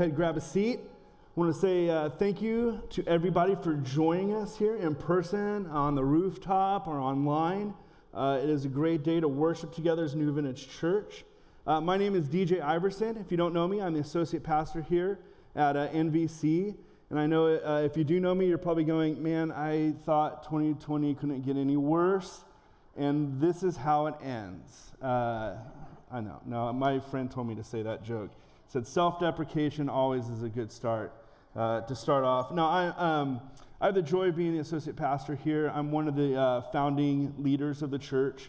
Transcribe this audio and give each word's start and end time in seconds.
ahead 0.00 0.08
and 0.08 0.16
grab 0.16 0.34
a 0.38 0.40
seat. 0.40 0.80
I 0.80 1.40
want 1.40 1.52
to 1.52 1.60
say 1.60 1.90
uh, 1.90 2.08
thank 2.08 2.40
you 2.40 2.80
to 2.88 3.06
everybody 3.06 3.54
for 3.54 3.74
joining 3.74 4.32
us 4.32 4.56
here 4.56 4.76
in 4.76 4.94
person, 4.94 5.66
on 5.66 5.94
the 5.94 6.02
rooftop, 6.02 6.88
or 6.88 6.98
online. 6.98 7.74
Uh, 8.14 8.40
it 8.42 8.48
is 8.48 8.64
a 8.64 8.68
great 8.68 9.02
day 9.02 9.20
to 9.20 9.28
worship 9.28 9.74
together 9.74 10.02
as 10.02 10.14
New 10.14 10.32
Vintage 10.32 10.70
Church. 10.70 11.26
Uh, 11.66 11.82
my 11.82 11.98
name 11.98 12.14
is 12.14 12.28
DJ 12.28 12.62
Iverson. 12.62 13.18
If 13.18 13.30
you 13.30 13.36
don't 13.36 13.52
know 13.52 13.68
me, 13.68 13.82
I'm 13.82 13.92
the 13.92 14.00
associate 14.00 14.42
pastor 14.42 14.80
here 14.80 15.18
at 15.54 15.76
uh, 15.76 15.88
NVC. 15.88 16.74
And 17.10 17.20
I 17.20 17.26
know 17.26 17.48
uh, 17.48 17.82
if 17.84 17.94
you 17.94 18.04
do 18.04 18.20
know 18.20 18.34
me, 18.34 18.46
you're 18.46 18.56
probably 18.56 18.84
going, 18.84 19.22
man, 19.22 19.52
I 19.52 19.92
thought 20.06 20.44
2020 20.44 21.14
couldn't 21.16 21.42
get 21.42 21.58
any 21.58 21.76
worse. 21.76 22.42
And 22.96 23.38
this 23.38 23.62
is 23.62 23.76
how 23.76 24.06
it 24.06 24.14
ends. 24.22 24.92
Uh, 25.02 25.56
I 26.10 26.22
know. 26.22 26.40
No, 26.46 26.72
my 26.72 27.00
friend 27.00 27.30
told 27.30 27.48
me 27.48 27.54
to 27.56 27.64
say 27.64 27.82
that 27.82 28.02
joke 28.02 28.30
said 28.70 28.86
self-deprecation 28.86 29.88
always 29.88 30.28
is 30.28 30.44
a 30.44 30.48
good 30.48 30.70
start 30.70 31.12
uh, 31.56 31.80
to 31.80 31.96
start 31.96 32.22
off. 32.22 32.52
Now, 32.52 32.68
I, 32.68 32.86
um, 32.96 33.40
I 33.80 33.86
have 33.86 33.96
the 33.96 34.02
joy 34.02 34.28
of 34.28 34.36
being 34.36 34.52
the 34.52 34.60
associate 34.60 34.94
pastor 34.94 35.34
here. 35.34 35.72
I'm 35.74 35.90
one 35.90 36.06
of 36.06 36.14
the 36.14 36.38
uh, 36.38 36.60
founding 36.70 37.34
leaders 37.36 37.82
of 37.82 37.90
the 37.90 37.98
church. 37.98 38.48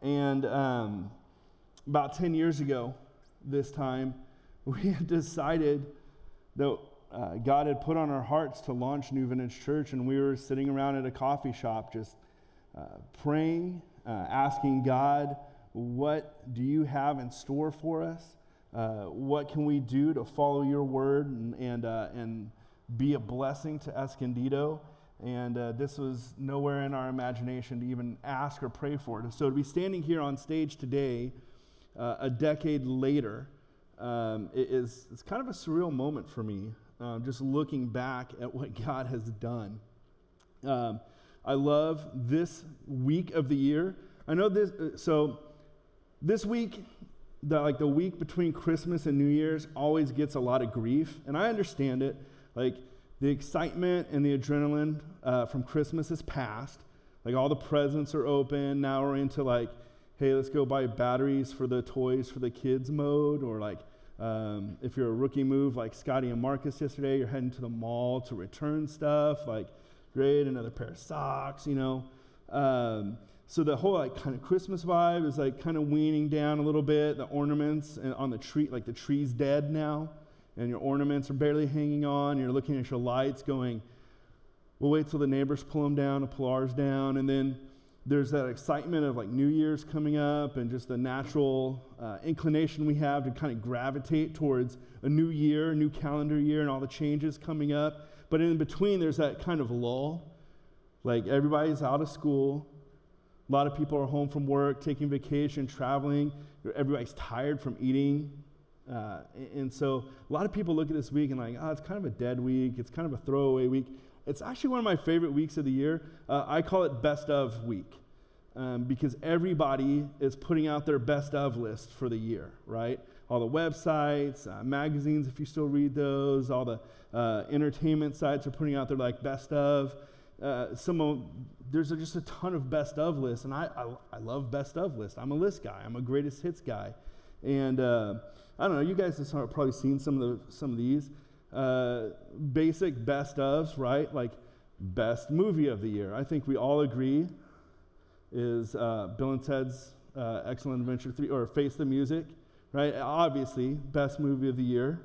And 0.00 0.46
um, 0.46 1.10
about 1.86 2.14
10 2.16 2.32
years 2.32 2.60
ago, 2.60 2.94
this 3.44 3.70
time, 3.70 4.14
we 4.64 4.92
had 4.92 5.06
decided 5.06 5.84
that 6.56 6.78
uh, 7.12 7.34
God 7.34 7.66
had 7.66 7.82
put 7.82 7.98
on 7.98 8.08
our 8.08 8.22
hearts 8.22 8.62
to 8.62 8.72
launch 8.72 9.12
New 9.12 9.26
Vintage 9.26 9.62
Church, 9.62 9.92
and 9.92 10.08
we 10.08 10.18
were 10.18 10.34
sitting 10.34 10.70
around 10.70 10.96
at 10.96 11.04
a 11.04 11.10
coffee 11.10 11.52
shop 11.52 11.92
just 11.92 12.16
uh, 12.74 12.84
praying, 13.22 13.82
uh, 14.06 14.12
asking 14.30 14.84
God, 14.84 15.36
What 15.74 16.54
do 16.54 16.62
you 16.62 16.84
have 16.84 17.18
in 17.18 17.30
store 17.30 17.70
for 17.70 18.02
us? 18.02 18.37
Uh, 18.74 19.04
what 19.04 19.50
can 19.50 19.64
we 19.64 19.80
do 19.80 20.12
to 20.12 20.24
follow 20.24 20.62
your 20.62 20.84
word 20.84 21.26
and, 21.26 21.54
and, 21.54 21.84
uh, 21.84 22.08
and 22.14 22.50
be 22.96 23.14
a 23.14 23.18
blessing 23.18 23.78
to 23.78 23.96
Escondido? 23.96 24.80
And 25.24 25.58
uh, 25.58 25.72
this 25.72 25.98
was 25.98 26.34
nowhere 26.38 26.82
in 26.82 26.94
our 26.94 27.08
imagination 27.08 27.80
to 27.80 27.86
even 27.86 28.18
ask 28.22 28.62
or 28.62 28.68
pray 28.68 28.96
for 28.96 29.20
it. 29.20 29.32
So 29.32 29.48
to 29.48 29.56
be 29.56 29.64
standing 29.64 30.02
here 30.02 30.20
on 30.20 30.36
stage 30.36 30.76
today, 30.76 31.32
uh, 31.98 32.16
a 32.20 32.30
decade 32.30 32.86
later, 32.86 33.48
um, 33.98 34.50
it 34.54 34.68
is, 34.70 35.08
it's 35.10 35.22
kind 35.22 35.42
of 35.42 35.48
a 35.48 35.52
surreal 35.52 35.92
moment 35.92 36.30
for 36.30 36.44
me, 36.44 36.72
uh, 37.00 37.18
just 37.20 37.40
looking 37.40 37.86
back 37.86 38.30
at 38.40 38.54
what 38.54 38.80
God 38.86 39.06
has 39.06 39.22
done. 39.22 39.80
Um, 40.64 41.00
I 41.44 41.54
love 41.54 42.04
this 42.14 42.64
week 42.86 43.32
of 43.32 43.48
the 43.48 43.56
year. 43.56 43.96
I 44.28 44.34
know 44.34 44.48
this, 44.48 44.70
so 45.02 45.40
this 46.20 46.44
week 46.44 46.84
the 47.42 47.60
like 47.60 47.78
the 47.78 47.86
week 47.86 48.18
between 48.18 48.52
Christmas 48.52 49.06
and 49.06 49.16
New 49.16 49.26
Year's 49.26 49.68
always 49.74 50.12
gets 50.12 50.34
a 50.34 50.40
lot 50.40 50.62
of 50.62 50.72
grief, 50.72 51.18
and 51.26 51.36
I 51.36 51.48
understand 51.48 52.02
it. 52.02 52.16
Like 52.54 52.76
the 53.20 53.28
excitement 53.28 54.08
and 54.10 54.24
the 54.24 54.36
adrenaline 54.36 55.00
uh, 55.22 55.46
from 55.46 55.62
Christmas 55.62 56.10
is 56.10 56.22
past. 56.22 56.80
Like 57.24 57.34
all 57.34 57.48
the 57.48 57.56
presents 57.56 58.14
are 58.14 58.26
open. 58.26 58.80
Now 58.80 59.02
we're 59.02 59.16
into 59.16 59.42
like, 59.42 59.70
hey, 60.18 60.34
let's 60.34 60.48
go 60.48 60.64
buy 60.64 60.86
batteries 60.86 61.52
for 61.52 61.66
the 61.66 61.82
toys 61.82 62.30
for 62.30 62.38
the 62.38 62.50
kids 62.50 62.90
mode, 62.90 63.42
or 63.42 63.60
like 63.60 63.80
um, 64.18 64.76
if 64.82 64.96
you're 64.96 65.08
a 65.08 65.12
rookie 65.12 65.44
move 65.44 65.76
like 65.76 65.94
Scotty 65.94 66.30
and 66.30 66.42
Marcus 66.42 66.80
yesterday, 66.80 67.18
you're 67.18 67.28
heading 67.28 67.50
to 67.52 67.60
the 67.60 67.68
mall 67.68 68.20
to 68.22 68.34
return 68.34 68.88
stuff. 68.88 69.46
Like, 69.46 69.68
great, 70.12 70.46
another 70.46 70.70
pair 70.70 70.88
of 70.88 70.98
socks, 70.98 71.66
you 71.66 71.76
know. 71.76 72.04
Um, 72.50 73.18
so 73.50 73.64
the 73.64 73.74
whole 73.74 73.94
like 73.94 74.14
kind 74.14 74.36
of 74.36 74.42
Christmas 74.42 74.84
vibe 74.84 75.26
is 75.26 75.38
like 75.38 75.58
kind 75.58 75.78
of 75.78 75.88
weaning 75.88 76.28
down 76.28 76.58
a 76.58 76.62
little 76.62 76.82
bit. 76.82 77.16
The 77.16 77.24
ornaments 77.24 77.96
and 77.96 78.12
on 78.14 78.28
the 78.28 78.36
tree, 78.36 78.68
like 78.70 78.84
the 78.84 78.92
tree's 78.92 79.32
dead 79.32 79.70
now, 79.72 80.10
and 80.58 80.68
your 80.68 80.78
ornaments 80.78 81.30
are 81.30 81.34
barely 81.34 81.66
hanging 81.66 82.04
on. 82.04 82.38
You're 82.38 82.52
looking 82.52 82.78
at 82.78 82.90
your 82.90 83.00
lights, 83.00 83.40
going, 83.42 83.80
"We'll 84.78 84.90
wait 84.90 85.08
till 85.08 85.18
the 85.18 85.26
neighbors 85.26 85.62
pull 85.62 85.82
them 85.82 85.94
down, 85.94 86.22
and 86.22 86.30
pull 86.30 86.46
ours 86.46 86.74
down." 86.74 87.16
And 87.16 87.26
then 87.26 87.58
there's 88.04 88.30
that 88.32 88.46
excitement 88.48 89.06
of 89.06 89.16
like 89.16 89.28
New 89.28 89.46
Year's 89.46 89.82
coming 89.82 90.18
up, 90.18 90.58
and 90.58 90.70
just 90.70 90.88
the 90.88 90.98
natural 90.98 91.82
uh, 91.98 92.18
inclination 92.22 92.84
we 92.84 92.96
have 92.96 93.24
to 93.24 93.30
kind 93.30 93.50
of 93.50 93.62
gravitate 93.62 94.34
towards 94.34 94.76
a 95.00 95.08
new 95.08 95.30
year, 95.30 95.70
a 95.70 95.74
new 95.74 95.88
calendar 95.88 96.38
year, 96.38 96.60
and 96.60 96.68
all 96.68 96.80
the 96.80 96.86
changes 96.86 97.38
coming 97.38 97.72
up. 97.72 98.10
But 98.28 98.42
in 98.42 98.58
between, 98.58 99.00
there's 99.00 99.16
that 99.16 99.40
kind 99.40 99.62
of 99.62 99.70
lull, 99.70 100.36
like 101.02 101.26
everybody's 101.26 101.82
out 101.82 102.02
of 102.02 102.10
school 102.10 102.66
a 103.48 103.52
lot 103.52 103.66
of 103.66 103.74
people 103.74 103.98
are 103.98 104.06
home 104.06 104.28
from 104.28 104.46
work, 104.46 104.82
taking 104.82 105.08
vacation, 105.08 105.66
traveling. 105.66 106.32
Everybody's 106.76 107.14
tired 107.14 107.60
from 107.60 107.76
eating. 107.80 108.30
Uh, 108.90 109.20
and 109.54 109.72
so 109.72 110.04
a 110.28 110.32
lot 110.32 110.44
of 110.44 110.52
people 110.52 110.74
look 110.74 110.88
at 110.88 110.96
this 110.96 111.10
week 111.10 111.30
and 111.30 111.40
like, 111.40 111.56
oh, 111.60 111.70
it's 111.70 111.80
kind 111.80 111.98
of 111.98 112.04
a 112.04 112.14
dead 112.14 112.40
week. 112.40 112.74
It's 112.76 112.90
kind 112.90 113.06
of 113.06 113.12
a 113.12 113.22
throwaway 113.24 113.66
week. 113.66 113.86
It's 114.26 114.42
actually 114.42 114.70
one 114.70 114.78
of 114.78 114.84
my 114.84 114.96
favorite 114.96 115.32
weeks 115.32 115.56
of 115.56 115.64
the 115.64 115.70
year. 115.70 116.02
Uh, 116.28 116.44
I 116.46 116.60
call 116.60 116.84
it 116.84 117.00
best 117.00 117.30
of 117.30 117.64
week 117.64 117.90
um, 118.54 118.84
because 118.84 119.16
everybody 119.22 120.04
is 120.20 120.36
putting 120.36 120.66
out 120.66 120.84
their 120.84 120.98
best 120.98 121.34
of 121.34 121.56
list 121.56 121.92
for 121.92 122.08
the 122.10 122.16
year, 122.16 122.52
right? 122.66 123.00
All 123.30 123.40
the 123.40 123.48
websites, 123.48 124.46
uh, 124.46 124.62
magazines, 124.64 125.26
if 125.26 125.40
you 125.40 125.46
still 125.46 125.68
read 125.68 125.94
those, 125.94 126.50
all 126.50 126.64
the 126.64 126.80
uh, 127.14 127.44
entertainment 127.50 128.16
sites 128.16 128.46
are 128.46 128.50
putting 128.50 128.74
out 128.74 128.88
their 128.88 128.96
like 128.96 129.22
best 129.22 129.52
of. 129.52 129.94
Uh, 130.42 130.74
some 130.74 131.00
of, 131.00 131.22
there's 131.70 131.90
just 131.90 132.14
a 132.16 132.20
ton 132.22 132.54
of 132.54 132.70
best 132.70 132.96
of 132.96 133.18
lists, 133.18 133.44
and 133.44 133.52
I, 133.52 133.68
I, 133.76 134.16
I, 134.16 134.18
love 134.18 134.50
best 134.50 134.76
of 134.76 134.96
lists. 134.96 135.18
I'm 135.18 135.32
a 135.32 135.34
list 135.34 135.64
guy. 135.64 135.82
I'm 135.84 135.96
a 135.96 136.00
greatest 136.00 136.42
hits 136.42 136.60
guy, 136.60 136.94
and 137.42 137.80
uh, 137.80 138.14
I 138.58 138.68
don't 138.68 138.76
know. 138.76 138.82
You 138.82 138.94
guys 138.94 139.18
have 139.18 139.50
probably 139.50 139.72
seen 139.72 139.98
some 139.98 140.20
of 140.20 140.28
the 140.46 140.52
some 140.52 140.70
of 140.70 140.78
these 140.78 141.10
uh, 141.52 142.10
basic 142.52 143.04
best 143.04 143.36
ofs, 143.36 143.76
right? 143.76 144.12
Like 144.14 144.32
best 144.80 145.30
movie 145.30 145.66
of 145.66 145.80
the 145.80 145.88
year. 145.88 146.14
I 146.14 146.22
think 146.22 146.46
we 146.46 146.56
all 146.56 146.82
agree 146.82 147.26
is 148.32 148.74
uh, 148.74 149.08
Bill 149.16 149.32
and 149.32 149.42
Ted's 149.42 149.92
uh, 150.16 150.42
Excellent 150.46 150.80
Adventure 150.80 151.10
Three 151.10 151.28
or 151.28 151.46
Face 151.46 151.74
the 151.74 151.84
Music, 151.84 152.24
right? 152.72 152.94
Obviously, 152.94 153.74
best 153.74 154.20
movie 154.20 154.48
of 154.48 154.56
the 154.56 154.62
year. 154.62 155.00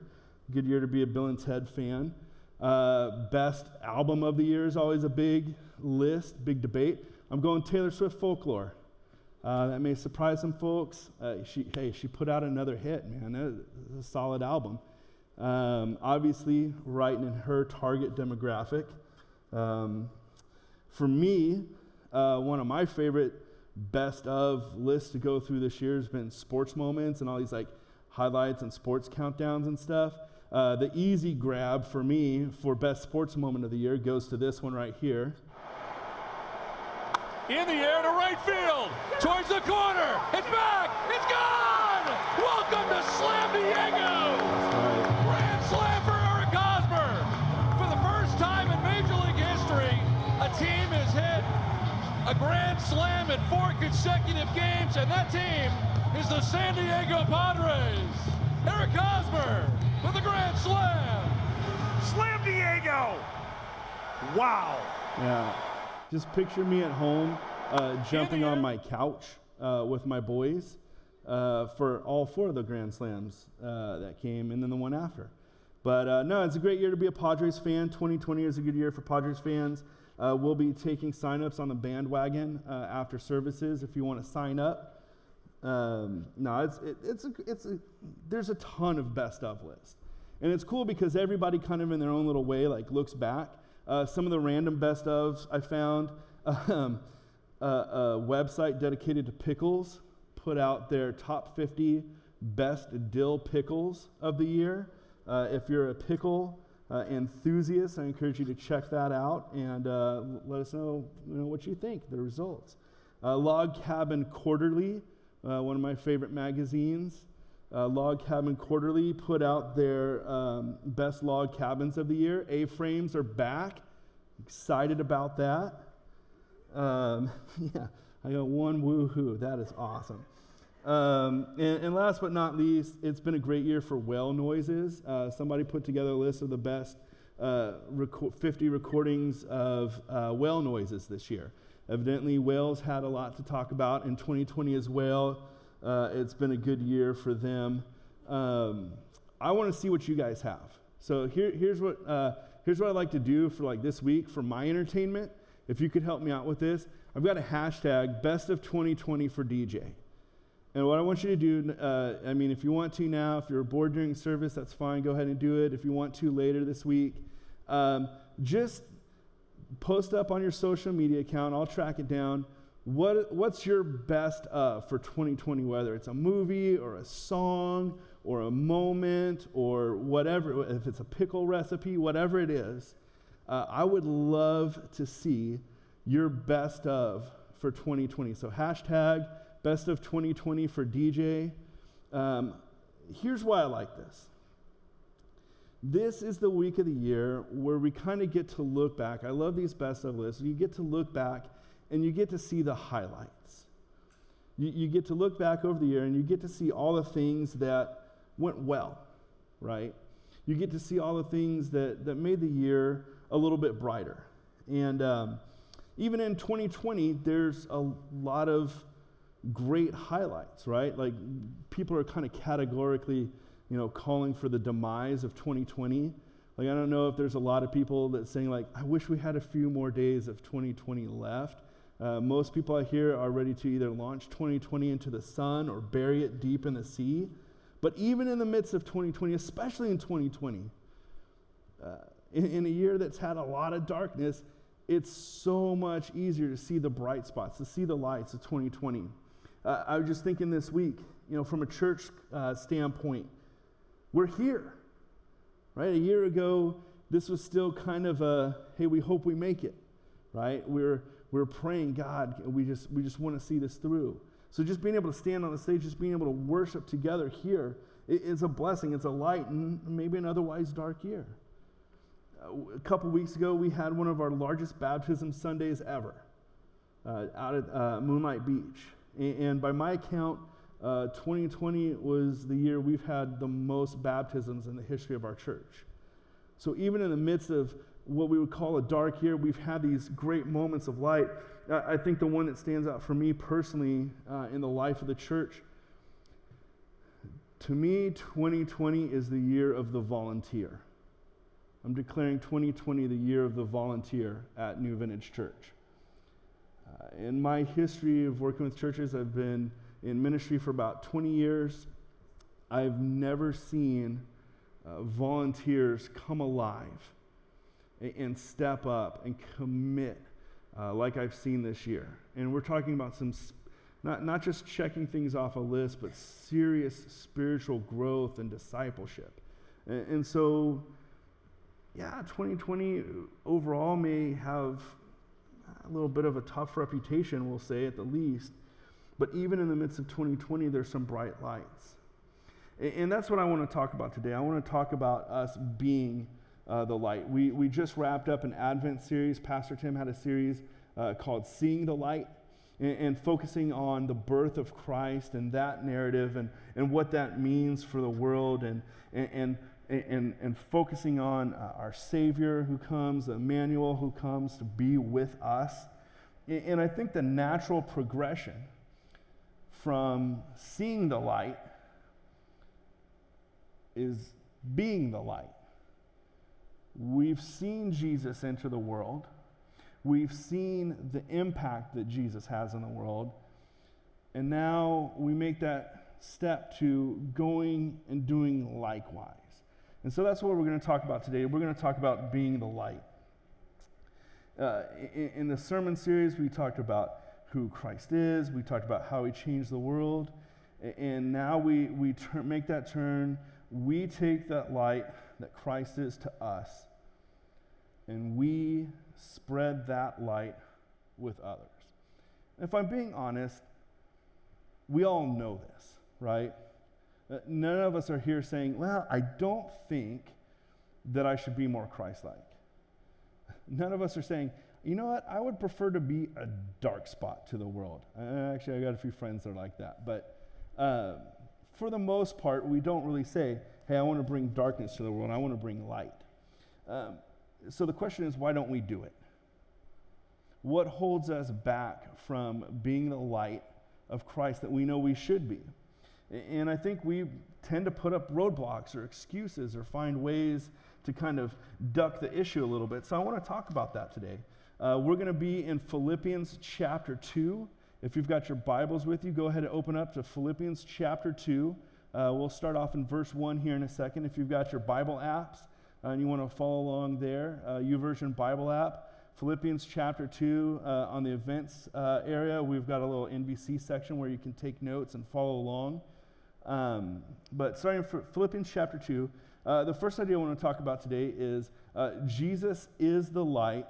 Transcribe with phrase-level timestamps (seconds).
[0.52, 2.14] Good year to be a Bill and Ted fan.
[2.64, 6.98] Uh, best album of the year is always a big list, big debate.
[7.30, 8.74] I'm going Taylor Swift Folklore.
[9.44, 11.10] Uh, that may surprise some folks.
[11.22, 13.66] Uh, she, hey, she put out another hit, man.
[14.00, 14.80] A solid album.
[15.38, 18.86] Um, obviously, right in her target demographic.
[19.52, 20.10] Um,
[20.88, 21.66] for me,
[22.14, 23.34] uh, one of my favorite
[23.76, 27.52] best of lists to go through this year has been sports moments and all these
[27.52, 27.68] like
[28.08, 30.14] highlights and sports countdowns and stuff.
[30.54, 34.38] Uh, the easy grab for me for best sports moment of the year goes to
[34.38, 35.34] this one right here.
[37.50, 40.22] In the air to right field, towards the corner.
[40.32, 40.94] It's back.
[41.10, 42.06] It's gone.
[42.38, 44.38] Welcome to Slam Diego.
[45.26, 47.18] Grand slam for Eric Hosmer.
[47.82, 49.98] For the first time in Major League history,
[50.38, 51.42] a team has hit
[52.30, 55.74] a grand slam in four consecutive games, and that team
[56.22, 57.98] is the San Diego Padres.
[58.70, 59.68] Eric Hosmer
[60.04, 61.32] with a grand slam.
[62.02, 63.18] Slam Diego.
[64.36, 64.82] Wow.
[65.18, 65.54] Yeah.
[66.12, 67.38] Just picture me at home
[67.72, 69.26] uh, jumping on my couch
[69.62, 70.78] uh, with my boys
[71.26, 74.94] uh, for all four of the Grand Slams uh, that came and then the one
[74.94, 75.30] after.
[75.84, 77.90] But uh, no, it's a great year to be a Padres fan.
[77.90, 79.84] 2020 is a good year for Padres fans.
[80.20, 84.60] Uh, we'll be taking signups on the bandwagon after services if you want to sign
[84.60, 84.93] up.
[85.64, 87.80] Um, no, it's, it, it's, a, it's a,
[88.30, 89.96] there's a ton of best of lists.
[90.42, 93.50] And it's cool because everybody kind of in their own little way like looks back.
[93.88, 96.10] Uh, some of the random best ofs I found,
[96.46, 97.00] um,
[97.62, 100.02] a, a website dedicated to pickles
[100.36, 102.04] put out their top 50
[102.42, 104.90] best dill pickles of the year.
[105.26, 106.60] Uh, if you're a pickle
[106.92, 111.38] uh, enthusiast, I encourage you to check that out and uh, let us know, you
[111.38, 112.76] know what you think, the results.
[113.24, 115.02] Uh, Log Cabin Quarterly,
[115.48, 117.26] uh, one of my favorite magazines.
[117.74, 122.46] Uh, log Cabin Quarterly put out their um, best log cabins of the year.
[122.50, 123.80] A frames are back.
[124.46, 125.74] Excited about that.
[126.76, 127.32] Um,
[127.74, 127.88] yeah,
[128.24, 129.40] I got one woohoo.
[129.40, 130.24] That is awesome.
[130.86, 135.02] Um, and, and, last but not least, it's been a great year for whale noises.
[135.06, 136.98] Uh, somebody put together a list of the best
[137.40, 137.74] uh,
[138.40, 141.54] 50 recordings of uh, whale noises this year.
[141.90, 145.44] Evidently, whales had a lot to talk about in 2020 as well.
[145.84, 147.84] Uh, it's been a good year for them.
[148.28, 148.94] Um,
[149.42, 150.72] I want to see what you guys have.
[151.00, 152.34] So here, here's what uh,
[152.66, 155.32] here's what I'd like to do for like this week for my entertainment.
[155.68, 159.28] If you could help me out with this, I've got a hashtag Best of 2020
[159.28, 159.92] for DJ.
[160.76, 163.38] And what I want you to do, uh, I mean, if you want to now,
[163.38, 165.04] if you're bored during service, that's fine.
[165.04, 165.74] Go ahead and do it.
[165.74, 167.16] If you want to later this week,
[167.68, 168.10] um,
[168.42, 168.84] just
[169.80, 171.54] post up on your social media account.
[171.54, 172.46] I'll track it down.
[172.86, 178.42] What, what's your best of for 2020, whether it's a movie or a song or
[178.42, 182.96] a moment or whatever, if it's a pickle recipe, whatever it is,
[183.48, 185.60] uh, I would love to see
[186.06, 188.34] your best of for 2020.
[188.34, 189.28] So, hashtag
[189.64, 191.52] best of 2020 for DJ.
[192.12, 192.56] Um,
[193.14, 194.28] here's why I like this.
[195.86, 199.26] This is the week of the year where we kind of get to look back.
[199.26, 200.42] I love these best of lists.
[200.42, 201.48] You get to look back
[201.92, 203.66] and you get to see the highlights.
[204.58, 206.94] You, you get to look back over the year and you get to see all
[206.94, 208.00] the things that
[208.38, 208.98] went well,
[209.60, 209.94] right?
[210.46, 213.78] You get to see all the things that, that made the year a little bit
[213.78, 214.24] brighter.
[214.72, 215.40] And um,
[215.98, 217.92] even in 2020, there's a
[218.22, 218.72] lot of
[219.52, 220.98] great highlights, right?
[220.98, 221.14] Like
[221.72, 223.30] people are kind of categorically,
[223.70, 226.14] you know, calling for the demise of 2020.
[226.58, 229.10] Like I don't know if there's a lot of people that saying like, I wish
[229.10, 231.58] we had a few more days of 2020 left.
[232.00, 235.80] Uh, most people I hear are ready to either launch 2020 into the sun or
[235.80, 237.30] bury it deep in the sea.
[237.82, 240.70] But even in the midst of 2020, especially in 2020,
[241.84, 241.88] uh,
[242.34, 244.44] in, in a year that's had a lot of darkness,
[244.88, 249.04] it's so much easier to see the bright spots, to see the lights of 2020.
[249.66, 250.98] Uh, I was just thinking this week,
[251.30, 253.26] you know, from a church uh, standpoint,
[254.14, 254.74] we're here,
[255.76, 255.90] right?
[255.90, 256.76] A year ago,
[257.10, 259.76] this was still kind of a, hey, we hope we make it,
[260.32, 260.68] right?
[260.70, 264.20] We're, we're praying, God, we just, we just want to see this through.
[264.52, 267.28] So just being able to stand on the stage, just being able to worship together
[267.28, 267.76] here
[268.08, 268.94] is a blessing.
[268.94, 271.26] It's a light in maybe an otherwise dark year.
[272.76, 276.14] A couple weeks ago, we had one of our largest baptism Sundays ever
[277.06, 278.84] uh, out at uh, Moonlight Beach.
[279.18, 280.40] And by my account,
[280.84, 285.34] uh, 2020 was the year we've had the most baptisms in the history of our
[285.34, 285.86] church.
[286.58, 287.74] So even in the midst of
[288.06, 291.28] what we would call a dark year, we've had these great moments of light.
[291.72, 295.08] I think the one that stands out for me personally uh, in the life of
[295.08, 295.62] the church,
[297.60, 300.82] to me, 2020 is the year of the volunteer.
[301.86, 305.72] I'm declaring 2020 the year of the volunteer at New Vintage Church.
[306.86, 309.72] Uh, in my history of working with churches, I've been
[310.04, 311.88] in ministry for about 20 years.
[312.70, 314.22] I've never seen
[314.86, 317.14] uh, volunteers come alive
[318.02, 320.22] and, and, step up and commit
[320.78, 322.18] uh, like I've seen this year.
[322.36, 323.56] And we're talking about some, sp-
[324.04, 329.40] not, not just checking things off a list, but serious spiritual growth and discipleship.
[329.86, 330.84] And, and so,
[331.96, 333.04] yeah, 2020
[333.46, 334.82] overall may have
[335.86, 338.52] a little bit of a tough reputation, we'll say at the least.
[339.20, 341.96] But even in the midst of 2020, there's some bright lights.
[342.80, 344.34] And that's what I want to talk about today.
[344.34, 346.28] I want to talk about us being
[346.68, 347.30] uh, the light.
[347.30, 349.40] We, we just wrapped up an Advent series.
[349.40, 350.64] Pastor Tim had a series
[350.98, 352.28] uh, called Seeing the Light
[352.80, 357.40] and, and, focusing on the birth of Christ and that narrative and, and what that
[357.40, 358.82] means for the world and,
[359.14, 359.58] and, and
[359.90, 365.36] and, and focusing on uh, our Savior who comes, Emmanuel who comes to be with
[365.42, 365.74] us.
[366.48, 368.56] And, and I think the natural progression
[369.84, 371.60] from seeing the light
[373.96, 374.32] is
[374.76, 375.50] being the light.
[376.98, 379.28] We've seen Jesus enter the world.
[380.06, 383.32] We've seen the impact that Jesus has in the world.
[384.34, 389.28] And now we make that step to going and doing likewise.
[390.04, 391.46] And so that's what we're going to talk about today.
[391.46, 393.02] We're going to talk about being the light.
[394.58, 397.23] Uh, in, in, the sermon series, we talked about
[397.54, 400.32] who Christ is, we talked about how he changed the world,
[400.98, 403.38] and now we, we turn, make that turn
[403.74, 405.06] we take that light
[405.40, 406.70] that Christ is to us
[408.08, 410.56] and we spread that light
[411.18, 411.66] with others.
[412.62, 413.64] If I'm being honest,
[414.88, 416.54] we all know this, right?
[417.32, 420.22] Uh, none of us are here saying, well, I don't think
[421.14, 422.36] that I should be more Christ like.
[423.68, 424.52] None of us are saying,
[424.84, 426.48] you know what, I would prefer to be a
[426.82, 428.02] dark spot to the world.
[428.18, 430.06] Actually, I got a few friends that are like that.
[430.06, 430.38] But
[430.78, 431.16] uh,
[431.78, 435.04] for the most part, we don't really say, hey, I want to bring darkness to
[435.04, 436.14] the world, I want to bring light.
[436.88, 437.16] Um,
[437.70, 439.14] so the question is, why don't we do it?
[440.64, 443.64] What holds us back from being the light
[444.10, 445.60] of Christ that we know we should be?
[446.32, 447.26] And I think we
[447.62, 450.72] tend to put up roadblocks or excuses or find ways
[451.06, 451.56] to kind of
[451.92, 453.06] duck the issue a little bit.
[453.06, 454.40] So I want to talk about that today.
[454.84, 457.70] Uh, we're going to be in Philippians chapter 2.
[458.02, 461.32] If you've got your Bibles with you, go ahead and open up to Philippians chapter
[461.32, 461.74] 2.
[462.14, 464.26] Uh, we'll start off in verse 1 here in a second.
[464.26, 465.60] If you've got your Bible apps
[466.04, 467.80] uh, and you want to follow along there, uh,
[468.32, 473.28] Bible app, Philippians chapter 2 uh, on the events uh, area, we've got a little
[473.28, 476.02] NVC section where you can take notes and follow along.
[476.66, 477.24] Um,
[477.54, 479.30] but starting for Philippians chapter 2,
[479.66, 481.70] uh, the first idea I want to talk about today is
[482.26, 483.86] Jesus is the light,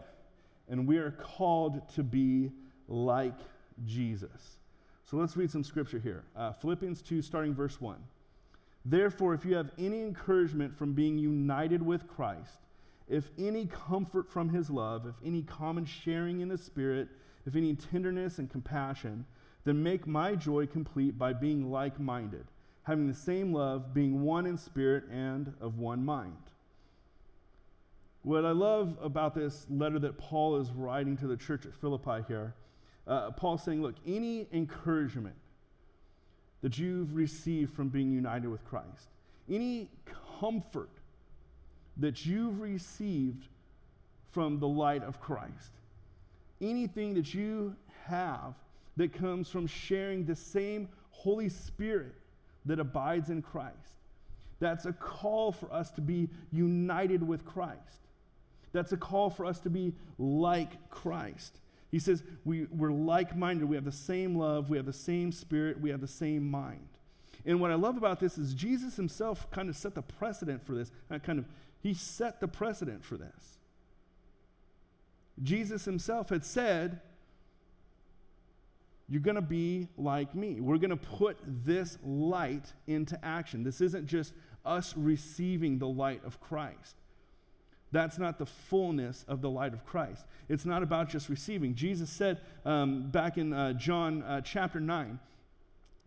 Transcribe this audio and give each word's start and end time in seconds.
and 0.70 0.88
we 0.88 0.98
are 0.98 1.12
called 1.12 1.88
to 1.96 2.03
be 2.03 2.51
like 2.88 3.38
Jesus. 3.86 4.58
So 5.03 5.17
let's 5.17 5.36
read 5.36 5.51
some 5.51 5.63
scripture 5.63 6.00
here. 6.00 6.24
Uh, 6.36 6.53
Philippians 6.53 7.01
2, 7.01 7.22
starting 7.22 7.53
verse 7.53 7.79
1. 7.82 7.98
Therefore, 8.86 9.34
if 9.34 9.46
you 9.46 9.55
have 9.55 9.72
any 9.77 10.01
encouragement 10.01 10.77
from 10.77 10.93
being 10.93 11.17
united 11.17 11.82
with 11.82 12.08
Christ, 12.08 12.60
if 13.08 13.29
any 13.38 13.65
comfort 13.65 14.29
from 14.29 14.50
his 14.50 14.70
love, 14.70 15.05
if 15.05 15.15
any 15.25 15.41
common 15.41 15.86
sharing 15.86 16.41
in 16.41 16.50
the 16.50 16.58
Spirit, 16.58 17.10
if 17.46 17.55
any 17.55 17.75
tenderness 17.75 18.39
and 18.39 18.50
compassion, 18.50 19.25
then 19.65 19.84
make 19.84 20.08
my 20.08 20.36
joy 20.36 20.65
complete 20.65 21.17
by 21.17 21.34
being 21.34 21.70
like 21.70 22.00
minded 22.00 22.46
having 22.84 23.08
the 23.08 23.13
same 23.13 23.53
love, 23.53 23.93
being 23.93 24.22
one 24.22 24.46
in 24.46 24.58
spirit 24.58 25.05
and 25.10 25.53
of 25.60 25.79
one 25.79 26.05
mind. 26.05 26.51
What 28.24 28.46
I 28.46 28.51
love 28.51 28.98
about 29.01 29.36
this 29.36 29.65
letter 29.70 30.00
that 30.00 30.18
Paul 30.18 30.58
is 30.60 30.72
writing 30.72 31.18
to 31.18 31.27
the 31.27 31.36
church 31.36 31.65
at 31.65 31.74
Philippi 31.75 32.24
here, 32.27 32.56
uh, 33.06 33.32
Paul's 33.32 33.63
saying, 33.63 33.82
look, 33.82 33.96
any 34.08 34.48
encouragement 34.53 35.36
that 36.62 36.77
you've 36.77 37.13
received 37.13 37.74
from 37.74 37.89
being 37.89 38.12
united 38.12 38.48
with 38.48 38.63
Christ, 38.63 39.10
any 39.50 39.89
comfort 40.39 40.89
that 41.98 42.25
you've 42.25 42.62
received 42.62 43.48
from 44.32 44.60
the 44.60 44.68
light 44.68 45.03
of 45.03 45.20
Christ, 45.20 45.74
anything 46.62 47.13
that 47.15 47.34
you 47.34 47.75
have 48.06 48.53
that 48.96 49.12
comes 49.12 49.50
from 49.50 49.68
sharing 49.68 50.25
the 50.25 50.36
same 50.36 50.88
Holy 51.12 51.50
Spirit 51.50 52.15
that 52.65 52.80
abides 52.80 53.30
in 53.30 53.42
Christ. 53.42 53.75
That's 54.60 54.86
a 54.86 54.94
call 54.94 55.51
for 55.51 55.72
us 55.74 55.92
to 55.92 56.01
be 56.01 56.30
united 56.51 57.22
with 57.22 57.44
Christ. 57.44 58.00
That's 58.74 58.92
a 58.92 58.98
call 58.98 59.30
for 59.30 59.46
us 59.46 59.60
to 59.60 59.70
be 59.70 59.94
like 60.18 60.89
Christ. 60.89 61.60
He 61.92 62.00
says 62.00 62.24
we, 62.44 62.65
we're 62.65 62.92
like 62.92 63.38
minded. 63.38 63.70
We 63.70 63.75
have 63.75 63.86
the 63.86 63.92
same 63.92 64.36
love. 64.36 64.70
We 64.70 64.77
have 64.77 64.86
the 64.86 64.92
same 64.92 65.32
spirit. 65.32 65.80
We 65.80 65.92
have 65.92 66.01
the 66.01 66.08
same 66.08 66.50
mind. 66.50 66.89
And 67.46 67.62
what 67.62 67.72
I 67.72 67.75
love 67.75 67.98
about 67.98 68.20
this 68.20 68.38
is 68.38 68.53
Jesus 68.53 68.96
himself 68.96 69.50
kind 69.51 69.70
of 69.70 69.75
set 69.75 69.96
the 69.96 70.01
precedent 70.01 70.65
for 70.65 70.74
this. 70.74 70.92
Uh, 71.12 71.20
kind 71.20 71.39
of, 71.39 71.46
he 71.82 71.94
set 71.94 72.39
the 72.39 72.48
precedent 72.48 73.03
for 73.03 73.15
this. 73.15 73.58
Jesus 75.42 75.86
himself 75.86 76.30
had 76.30 76.46
said, 76.46 77.00
you're 79.10 79.22
going 79.22 79.36
to 79.36 79.42
be 79.42 79.89
like 79.98 80.34
me. 80.34 80.62
We're 80.62 80.77
going 80.77 80.89
to 80.89 80.96
put 80.96 81.38
this 81.46 81.98
light 82.03 82.72
into 82.88 83.24
action. 83.24 83.63
This 83.63 83.82
isn't 83.82 84.08
just 84.08 84.34
us 84.65 84.96
receiving 84.96 85.77
the 85.77 85.88
light 85.88 86.22
of 86.25 86.39
Christ. 86.39 86.96
That's 87.93 88.17
not 88.17 88.39
the 88.39 88.47
fullness 88.47 89.23
of 89.27 89.41
the 89.41 89.51
light 89.51 89.71
of 89.71 89.85
Christ. 89.85 90.25
It's 90.50 90.65
not 90.65 90.81
about 90.81 91.09
just 91.09 91.29
receiving. 91.29 91.75
Jesus 91.75 92.09
said 92.09 92.39
um, 92.65 93.12
back 93.12 93.38
in 93.38 93.53
uh, 93.53 93.73
John 93.73 94.23
uh, 94.23 94.41
chapter 94.41 94.79
9, 94.79 95.19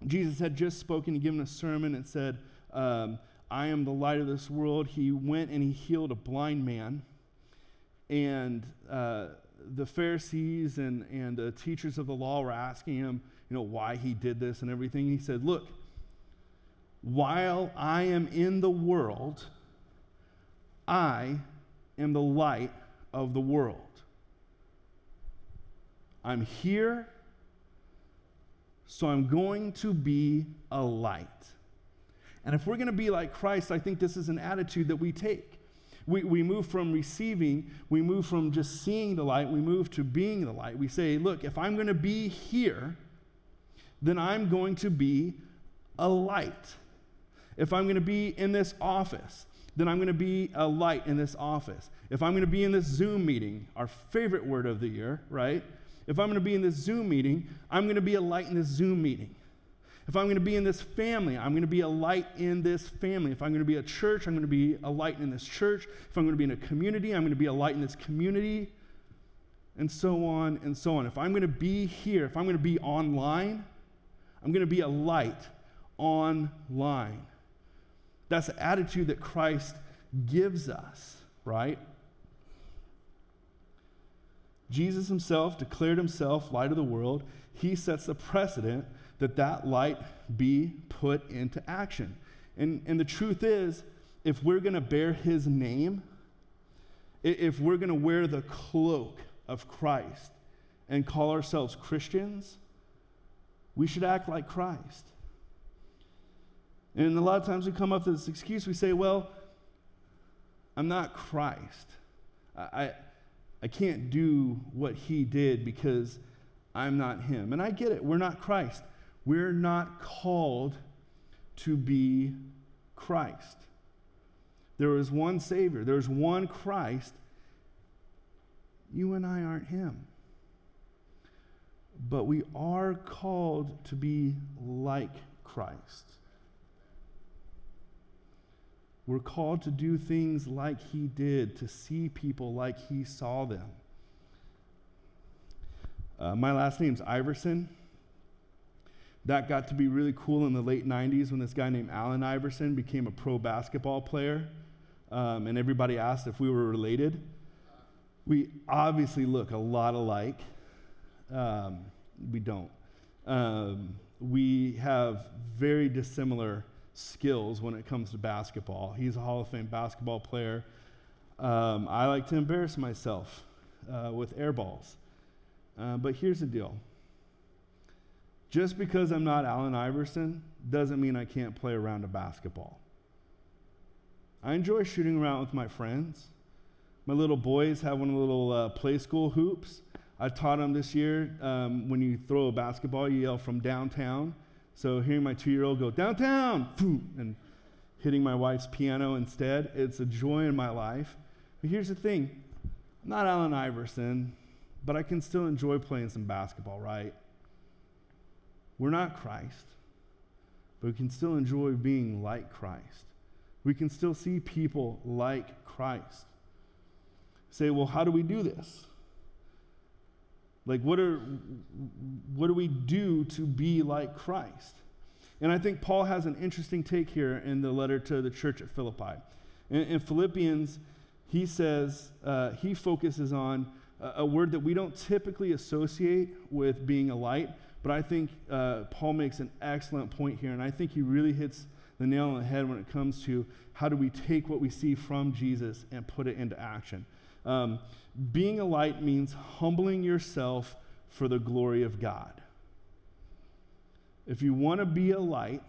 Jesus 0.04 0.40
had 0.40 0.56
just 0.56 0.80
spoken, 0.80 1.14
and 1.14 1.22
given 1.22 1.40
a 1.40 1.46
sermon, 1.46 1.94
and 1.94 2.04
said, 2.04 2.38
um, 2.72 3.20
I 3.48 3.68
am 3.68 3.84
the 3.84 3.92
light 3.92 4.20
of 4.20 4.26
this 4.26 4.50
world. 4.50 4.88
He 4.88 5.12
went 5.12 5.52
and 5.52 5.62
he 5.62 5.70
healed 5.70 6.10
a 6.10 6.16
blind 6.16 6.66
man. 6.66 7.02
And 8.10 8.66
uh, 8.90 9.28
the 9.76 9.86
Pharisees 9.86 10.78
and, 10.78 11.06
and 11.12 11.36
the 11.36 11.52
teachers 11.52 11.98
of 11.98 12.08
the 12.08 12.14
law 12.14 12.40
were 12.40 12.50
asking 12.50 12.96
him, 12.96 13.22
you 13.48 13.54
know, 13.54 13.62
why 13.62 13.94
he 13.94 14.12
did 14.12 14.40
this 14.40 14.62
and 14.62 14.70
everything. 14.72 15.06
He 15.06 15.18
said, 15.18 15.44
Look, 15.44 15.68
while 17.02 17.70
I 17.76 18.02
am 18.02 18.26
in 18.26 18.60
the 18.60 18.70
world, 18.70 19.44
I 20.88 21.38
am 21.98 22.12
the 22.12 22.20
light 22.20 22.72
of 23.12 23.34
the 23.34 23.40
world. 23.40 23.80
I'm 26.24 26.42
here, 26.42 27.06
so 28.86 29.08
I'm 29.08 29.28
going 29.28 29.72
to 29.72 29.94
be 29.94 30.46
a 30.70 30.82
light. 30.82 31.26
And 32.44 32.54
if 32.54 32.66
we're 32.66 32.76
going 32.76 32.86
to 32.86 32.92
be 32.92 33.10
like 33.10 33.32
Christ, 33.32 33.70
I 33.70 33.78
think 33.78 33.98
this 33.98 34.16
is 34.16 34.28
an 34.28 34.38
attitude 34.38 34.88
that 34.88 34.96
we 34.96 35.12
take. 35.12 35.52
We, 36.06 36.22
we 36.22 36.42
move 36.42 36.66
from 36.66 36.92
receiving, 36.92 37.70
we 37.90 38.00
move 38.00 38.26
from 38.26 38.52
just 38.52 38.82
seeing 38.82 39.16
the 39.16 39.24
light, 39.24 39.48
we 39.48 39.58
move 39.58 39.90
to 39.92 40.04
being 40.04 40.44
the 40.44 40.52
light. 40.52 40.78
We 40.78 40.86
say, 40.86 41.18
look, 41.18 41.42
if 41.42 41.58
I'm 41.58 41.74
going 41.74 41.88
to 41.88 41.94
be 41.94 42.28
here, 42.28 42.96
then 44.00 44.16
I'm 44.16 44.48
going 44.48 44.76
to 44.76 44.90
be 44.90 45.34
a 45.98 46.08
light. 46.08 46.74
If 47.56 47.72
I'm 47.72 47.84
going 47.84 47.96
to 47.96 48.00
be 48.00 48.28
in 48.38 48.52
this 48.52 48.74
office, 48.80 49.46
then 49.76 49.88
I'm 49.88 49.98
going 49.98 50.08
to 50.08 50.14
be 50.14 50.50
a 50.54 50.66
light 50.66 51.06
in 51.06 51.16
this 51.16 51.36
office. 51.38 51.90
If 52.10 52.22
I'm 52.22 52.32
going 52.32 52.42
to 52.42 52.46
be 52.46 52.64
in 52.64 52.72
this 52.72 52.86
Zoom 52.86 53.26
meeting, 53.26 53.68
our 53.76 53.86
favorite 53.86 54.44
word 54.44 54.66
of 54.66 54.80
the 54.80 54.88
year, 54.88 55.20
right? 55.28 55.62
If 56.06 56.18
I'm 56.18 56.26
going 56.26 56.34
to 56.34 56.40
be 56.40 56.54
in 56.54 56.62
this 56.62 56.74
Zoom 56.74 57.08
meeting, 57.08 57.48
I'm 57.70 57.84
going 57.84 57.96
to 57.96 58.00
be 58.00 58.14
a 58.14 58.20
light 58.20 58.46
in 58.46 58.54
this 58.54 58.68
Zoom 58.68 59.02
meeting. 59.02 59.34
If 60.08 60.16
I'm 60.16 60.26
going 60.26 60.36
to 60.36 60.40
be 60.40 60.54
in 60.54 60.62
this 60.62 60.80
family, 60.80 61.36
I'm 61.36 61.50
going 61.50 61.62
to 61.62 61.68
be 61.68 61.80
a 61.80 61.88
light 61.88 62.26
in 62.38 62.62
this 62.62 62.88
family. 62.88 63.32
If 63.32 63.42
I'm 63.42 63.50
going 63.50 63.60
to 63.60 63.66
be 63.66 63.76
a 63.76 63.82
church, 63.82 64.28
I'm 64.28 64.34
going 64.34 64.42
to 64.42 64.48
be 64.48 64.78
a 64.84 64.90
light 64.90 65.18
in 65.18 65.30
this 65.30 65.44
church. 65.44 65.86
If 66.08 66.16
I'm 66.16 66.24
going 66.24 66.34
to 66.34 66.38
be 66.38 66.44
in 66.44 66.52
a 66.52 66.56
community, 66.56 67.12
I'm 67.12 67.22
going 67.22 67.30
to 67.30 67.36
be 67.36 67.46
a 67.46 67.52
light 67.52 67.74
in 67.74 67.80
this 67.80 67.96
community. 67.96 68.70
And 69.76 69.90
so 69.90 70.24
on 70.24 70.60
and 70.62 70.78
so 70.78 70.96
on. 70.96 71.06
If 71.06 71.18
I'm 71.18 71.32
going 71.32 71.42
to 71.42 71.48
be 71.48 71.86
here, 71.86 72.24
if 72.24 72.36
I'm 72.36 72.44
going 72.44 72.56
to 72.56 72.62
be 72.62 72.78
online, 72.78 73.64
I'm 74.44 74.52
going 74.52 74.60
to 74.60 74.66
be 74.66 74.80
a 74.80 74.88
light 74.88 75.48
online. 75.98 77.26
That's 78.28 78.48
the 78.48 78.62
attitude 78.62 79.06
that 79.08 79.20
Christ 79.20 79.76
gives 80.26 80.68
us, 80.68 81.16
right? 81.44 81.78
Jesus 84.70 85.08
himself 85.08 85.58
declared 85.58 85.98
himself 85.98 86.52
light 86.52 86.70
of 86.70 86.76
the 86.76 86.82
world. 86.82 87.22
He 87.54 87.76
sets 87.76 88.06
the 88.06 88.14
precedent 88.14 88.84
that 89.18 89.36
that 89.36 89.66
light 89.66 89.98
be 90.36 90.72
put 90.88 91.28
into 91.30 91.62
action. 91.68 92.16
And, 92.56 92.82
and 92.86 92.98
the 92.98 93.04
truth 93.04 93.42
is, 93.42 93.82
if 94.24 94.42
we're 94.42 94.60
going 94.60 94.74
to 94.74 94.80
bear 94.80 95.12
his 95.12 95.46
name, 95.46 96.02
if 97.22 97.60
we're 97.60 97.76
going 97.76 97.88
to 97.88 97.94
wear 97.94 98.26
the 98.26 98.42
cloak 98.42 99.18
of 99.46 99.68
Christ 99.68 100.32
and 100.88 101.06
call 101.06 101.30
ourselves 101.30 101.76
Christians, 101.76 102.58
we 103.74 103.86
should 103.86 104.04
act 104.04 104.28
like 104.28 104.48
Christ. 104.48 105.06
And 106.96 107.16
a 107.16 107.20
lot 107.20 107.40
of 107.40 107.46
times 107.46 107.66
we 107.66 107.72
come 107.72 107.92
up 107.92 108.06
with 108.06 108.16
this 108.16 108.28
excuse, 108.28 108.66
we 108.66 108.72
say, 108.72 108.92
well, 108.92 109.30
I'm 110.76 110.88
not 110.88 111.14
Christ. 111.14 111.90
I, 112.56 112.92
I, 113.62 113.68
can't 113.68 114.08
do 114.08 114.58
what 114.72 114.94
he 114.94 115.24
did 115.24 115.64
because 115.64 116.18
I'm 116.74 116.96
not 116.96 117.22
him. 117.22 117.52
And 117.52 117.60
I 117.60 117.70
get 117.70 117.92
it, 117.92 118.02
we're 118.02 118.16
not 118.16 118.40
Christ. 118.40 118.82
We're 119.26 119.52
not 119.52 120.00
called 120.00 120.76
to 121.56 121.76
be 121.76 122.32
Christ. 122.94 123.58
There 124.78 124.96
is 124.96 125.10
one 125.10 125.40
Savior, 125.40 125.84
there's 125.84 126.08
one 126.08 126.46
Christ. 126.46 127.12
You 128.92 129.14
and 129.14 129.26
I 129.26 129.42
aren't 129.42 129.68
Him. 129.68 130.06
But 132.08 132.24
we 132.24 132.42
are 132.54 132.94
called 132.94 133.84
to 133.86 133.94
be 133.94 134.34
like 134.64 135.14
Christ. 135.44 136.12
We're 139.06 139.20
called 139.20 139.62
to 139.62 139.70
do 139.70 139.98
things 139.98 140.48
like 140.48 140.80
He 140.80 141.06
did, 141.06 141.56
to 141.58 141.68
see 141.68 142.08
people 142.08 142.54
like 142.54 142.88
He 142.88 143.04
saw 143.04 143.44
them. 143.44 143.68
Uh, 146.18 146.34
my 146.34 146.52
last 146.52 146.80
name's 146.80 147.00
Iverson. 147.02 147.68
That 149.26 149.48
got 149.48 149.68
to 149.68 149.74
be 149.74 149.88
really 149.88 150.14
cool 150.16 150.46
in 150.46 150.52
the 150.52 150.60
late 150.60 150.86
90s 150.86 151.30
when 151.30 151.40
this 151.40 151.52
guy 151.52 151.68
named 151.68 151.90
Allen 151.90 152.22
Iverson 152.22 152.74
became 152.74 153.06
a 153.06 153.10
pro 153.10 153.38
basketball 153.38 154.00
player. 154.00 154.48
Um, 155.10 155.46
and 155.46 155.56
everybody 155.56 155.98
asked 155.98 156.26
if 156.26 156.40
we 156.40 156.50
were 156.50 156.64
related. 156.64 157.20
We 158.26 158.50
obviously 158.68 159.24
look 159.24 159.52
a 159.52 159.56
lot 159.56 159.94
alike. 159.94 160.40
Um, 161.32 161.84
we 162.32 162.40
don't. 162.40 162.70
Um, 163.26 163.96
we 164.20 164.72
have 164.74 165.26
very 165.58 165.88
dissimilar 165.88 166.64
skills 166.96 167.60
when 167.60 167.74
it 167.74 167.86
comes 167.86 168.10
to 168.10 168.18
basketball. 168.18 168.94
He's 168.96 169.16
a 169.16 169.20
Hall 169.20 169.40
of 169.42 169.48
Fame 169.48 169.66
basketball 169.66 170.18
player. 170.18 170.64
Um, 171.38 171.86
I 171.88 172.06
like 172.06 172.26
to 172.28 172.36
embarrass 172.36 172.78
myself 172.78 173.44
uh, 173.92 174.10
with 174.12 174.32
air 174.38 174.52
balls. 174.52 174.96
Uh, 175.78 175.98
but 175.98 176.16
here's 176.16 176.40
the 176.40 176.46
deal 176.46 176.74
just 178.48 178.78
because 178.78 179.10
I'm 179.10 179.24
not 179.24 179.44
Allen 179.44 179.74
Iverson 179.74 180.42
doesn't 180.70 180.98
mean 180.98 181.16
I 181.16 181.26
can't 181.26 181.54
play 181.54 181.74
around 181.74 182.04
a 182.04 182.08
basketball. 182.08 182.80
I 184.42 184.54
enjoy 184.54 184.82
shooting 184.84 185.20
around 185.20 185.40
with 185.40 185.52
my 185.52 185.68
friends. 185.68 186.28
My 187.04 187.12
little 187.12 187.36
boys 187.36 187.82
have 187.82 187.98
one 187.98 188.08
of 188.08 188.14
the 188.14 188.20
little 188.20 188.52
uh, 188.52 188.68
play 188.70 188.96
school 188.96 189.30
hoops. 189.30 189.82
I 190.18 190.30
taught 190.30 190.58
them 190.58 190.72
this 190.72 190.94
year 190.94 191.36
um, 191.42 191.90
when 191.90 192.00
you 192.00 192.18
throw 192.26 192.46
a 192.46 192.52
basketball, 192.52 193.08
you 193.08 193.20
yell 193.20 193.36
from 193.36 193.60
downtown. 193.60 194.34
So 194.76 195.00
hearing 195.00 195.24
my 195.24 195.34
two 195.34 195.50
year 195.50 195.64
old 195.64 195.80
go, 195.80 195.90
downtown, 195.90 196.68
and 197.18 197.34
hitting 197.98 198.22
my 198.22 198.36
wife's 198.36 198.68
piano 198.68 199.16
instead, 199.16 199.72
it's 199.74 199.98
a 199.98 200.06
joy 200.06 200.44
in 200.44 200.54
my 200.54 200.68
life. 200.68 201.16
But 201.60 201.70
here's 201.70 201.88
the 201.88 201.96
thing 201.96 202.30
I'm 203.02 203.10
not 203.10 203.26
Allen 203.26 203.52
Iverson 203.52 204.32
but 204.86 204.96
I 204.96 205.02
can 205.02 205.20
still 205.20 205.46
enjoy 205.46 205.78
playing 205.80 206.08
some 206.10 206.24
basketball, 206.24 206.80
right? 206.80 207.12
We're 208.78 208.90
not 208.90 209.20
Christ, 209.20 209.66
but 210.80 210.86
we 210.86 210.92
can 210.92 211.10
still 211.10 211.36
enjoy 211.36 211.72
being 211.72 212.22
like 212.22 212.52
Christ. 212.52 213.04
We 213.64 213.74
can 213.74 213.90
still 213.90 214.14
see 214.14 214.38
people 214.38 215.00
like 215.04 215.64
Christ. 215.64 216.26
Say, 217.50 217.70
well, 217.70 217.86
how 217.86 218.04
do 218.04 218.12
we 218.12 218.22
do 218.22 218.44
this? 218.44 218.85
Like, 220.66 220.82
what, 220.82 220.98
are, 220.98 221.20
what 222.34 222.48
do 222.48 222.54
we 222.54 222.66
do 222.66 223.24
to 223.24 223.42
be 223.42 223.82
like 223.82 224.16
Christ? 224.16 224.82
And 225.40 225.52
I 225.52 225.58
think 225.58 225.80
Paul 225.80 226.04
has 226.04 226.26
an 226.26 226.36
interesting 226.40 226.82
take 226.82 227.10
here 227.10 227.42
in 227.44 227.62
the 227.62 227.70
letter 227.70 227.98
to 228.00 228.20
the 228.20 228.30
church 228.30 228.60
at 228.60 228.70
Philippi. 228.70 229.20
In, 229.70 229.82
in 229.82 230.00
Philippians, 230.00 230.78
he 231.28 231.46
says, 231.46 232.10
uh, 232.24 232.52
he 232.52 232.74
focuses 232.74 233.32
on 233.32 233.66
a 234.00 234.26
word 234.26 234.52
that 234.52 234.60
we 234.60 234.74
don't 234.74 234.94
typically 234.94 235.52
associate 235.52 236.28
with 236.50 236.86
being 236.86 237.10
a 237.10 237.16
light, 237.16 237.50
but 237.82 237.92
I 237.92 238.02
think 238.02 238.30
uh, 238.50 238.82
Paul 238.90 239.14
makes 239.14 239.40
an 239.40 239.50
excellent 239.62 240.10
point 240.10 240.38
here, 240.38 240.50
and 240.52 240.62
I 240.62 240.70
think 240.70 240.92
he 240.92 241.00
really 241.00 241.32
hits 241.32 241.66
the 241.98 242.06
nail 242.06 242.30
on 242.30 242.38
the 242.38 242.44
head 242.44 242.68
when 242.68 242.78
it 242.78 242.90
comes 242.92 243.22
to 243.24 243.46
how 243.72 243.88
do 243.88 243.96
we 243.96 244.10
take 244.10 244.48
what 244.48 244.60
we 244.60 244.68
see 244.68 244.94
from 244.94 245.32
Jesus 245.32 245.86
and 245.90 246.06
put 246.06 246.26
it 246.26 246.36
into 246.36 246.58
action. 246.60 247.06
Um, 247.46 247.78
being 248.32 248.60
a 248.60 248.64
light 248.64 249.02
means 249.02 249.32
humbling 249.58 250.02
yourself 250.02 250.76
for 251.08 251.28
the 251.28 251.38
glory 251.38 251.82
of 251.82 252.00
God. 252.00 252.32
If 254.26 254.42
you 254.42 254.52
want 254.52 254.80
to 254.80 254.86
be 254.86 255.12
a 255.12 255.20
light, 255.20 255.62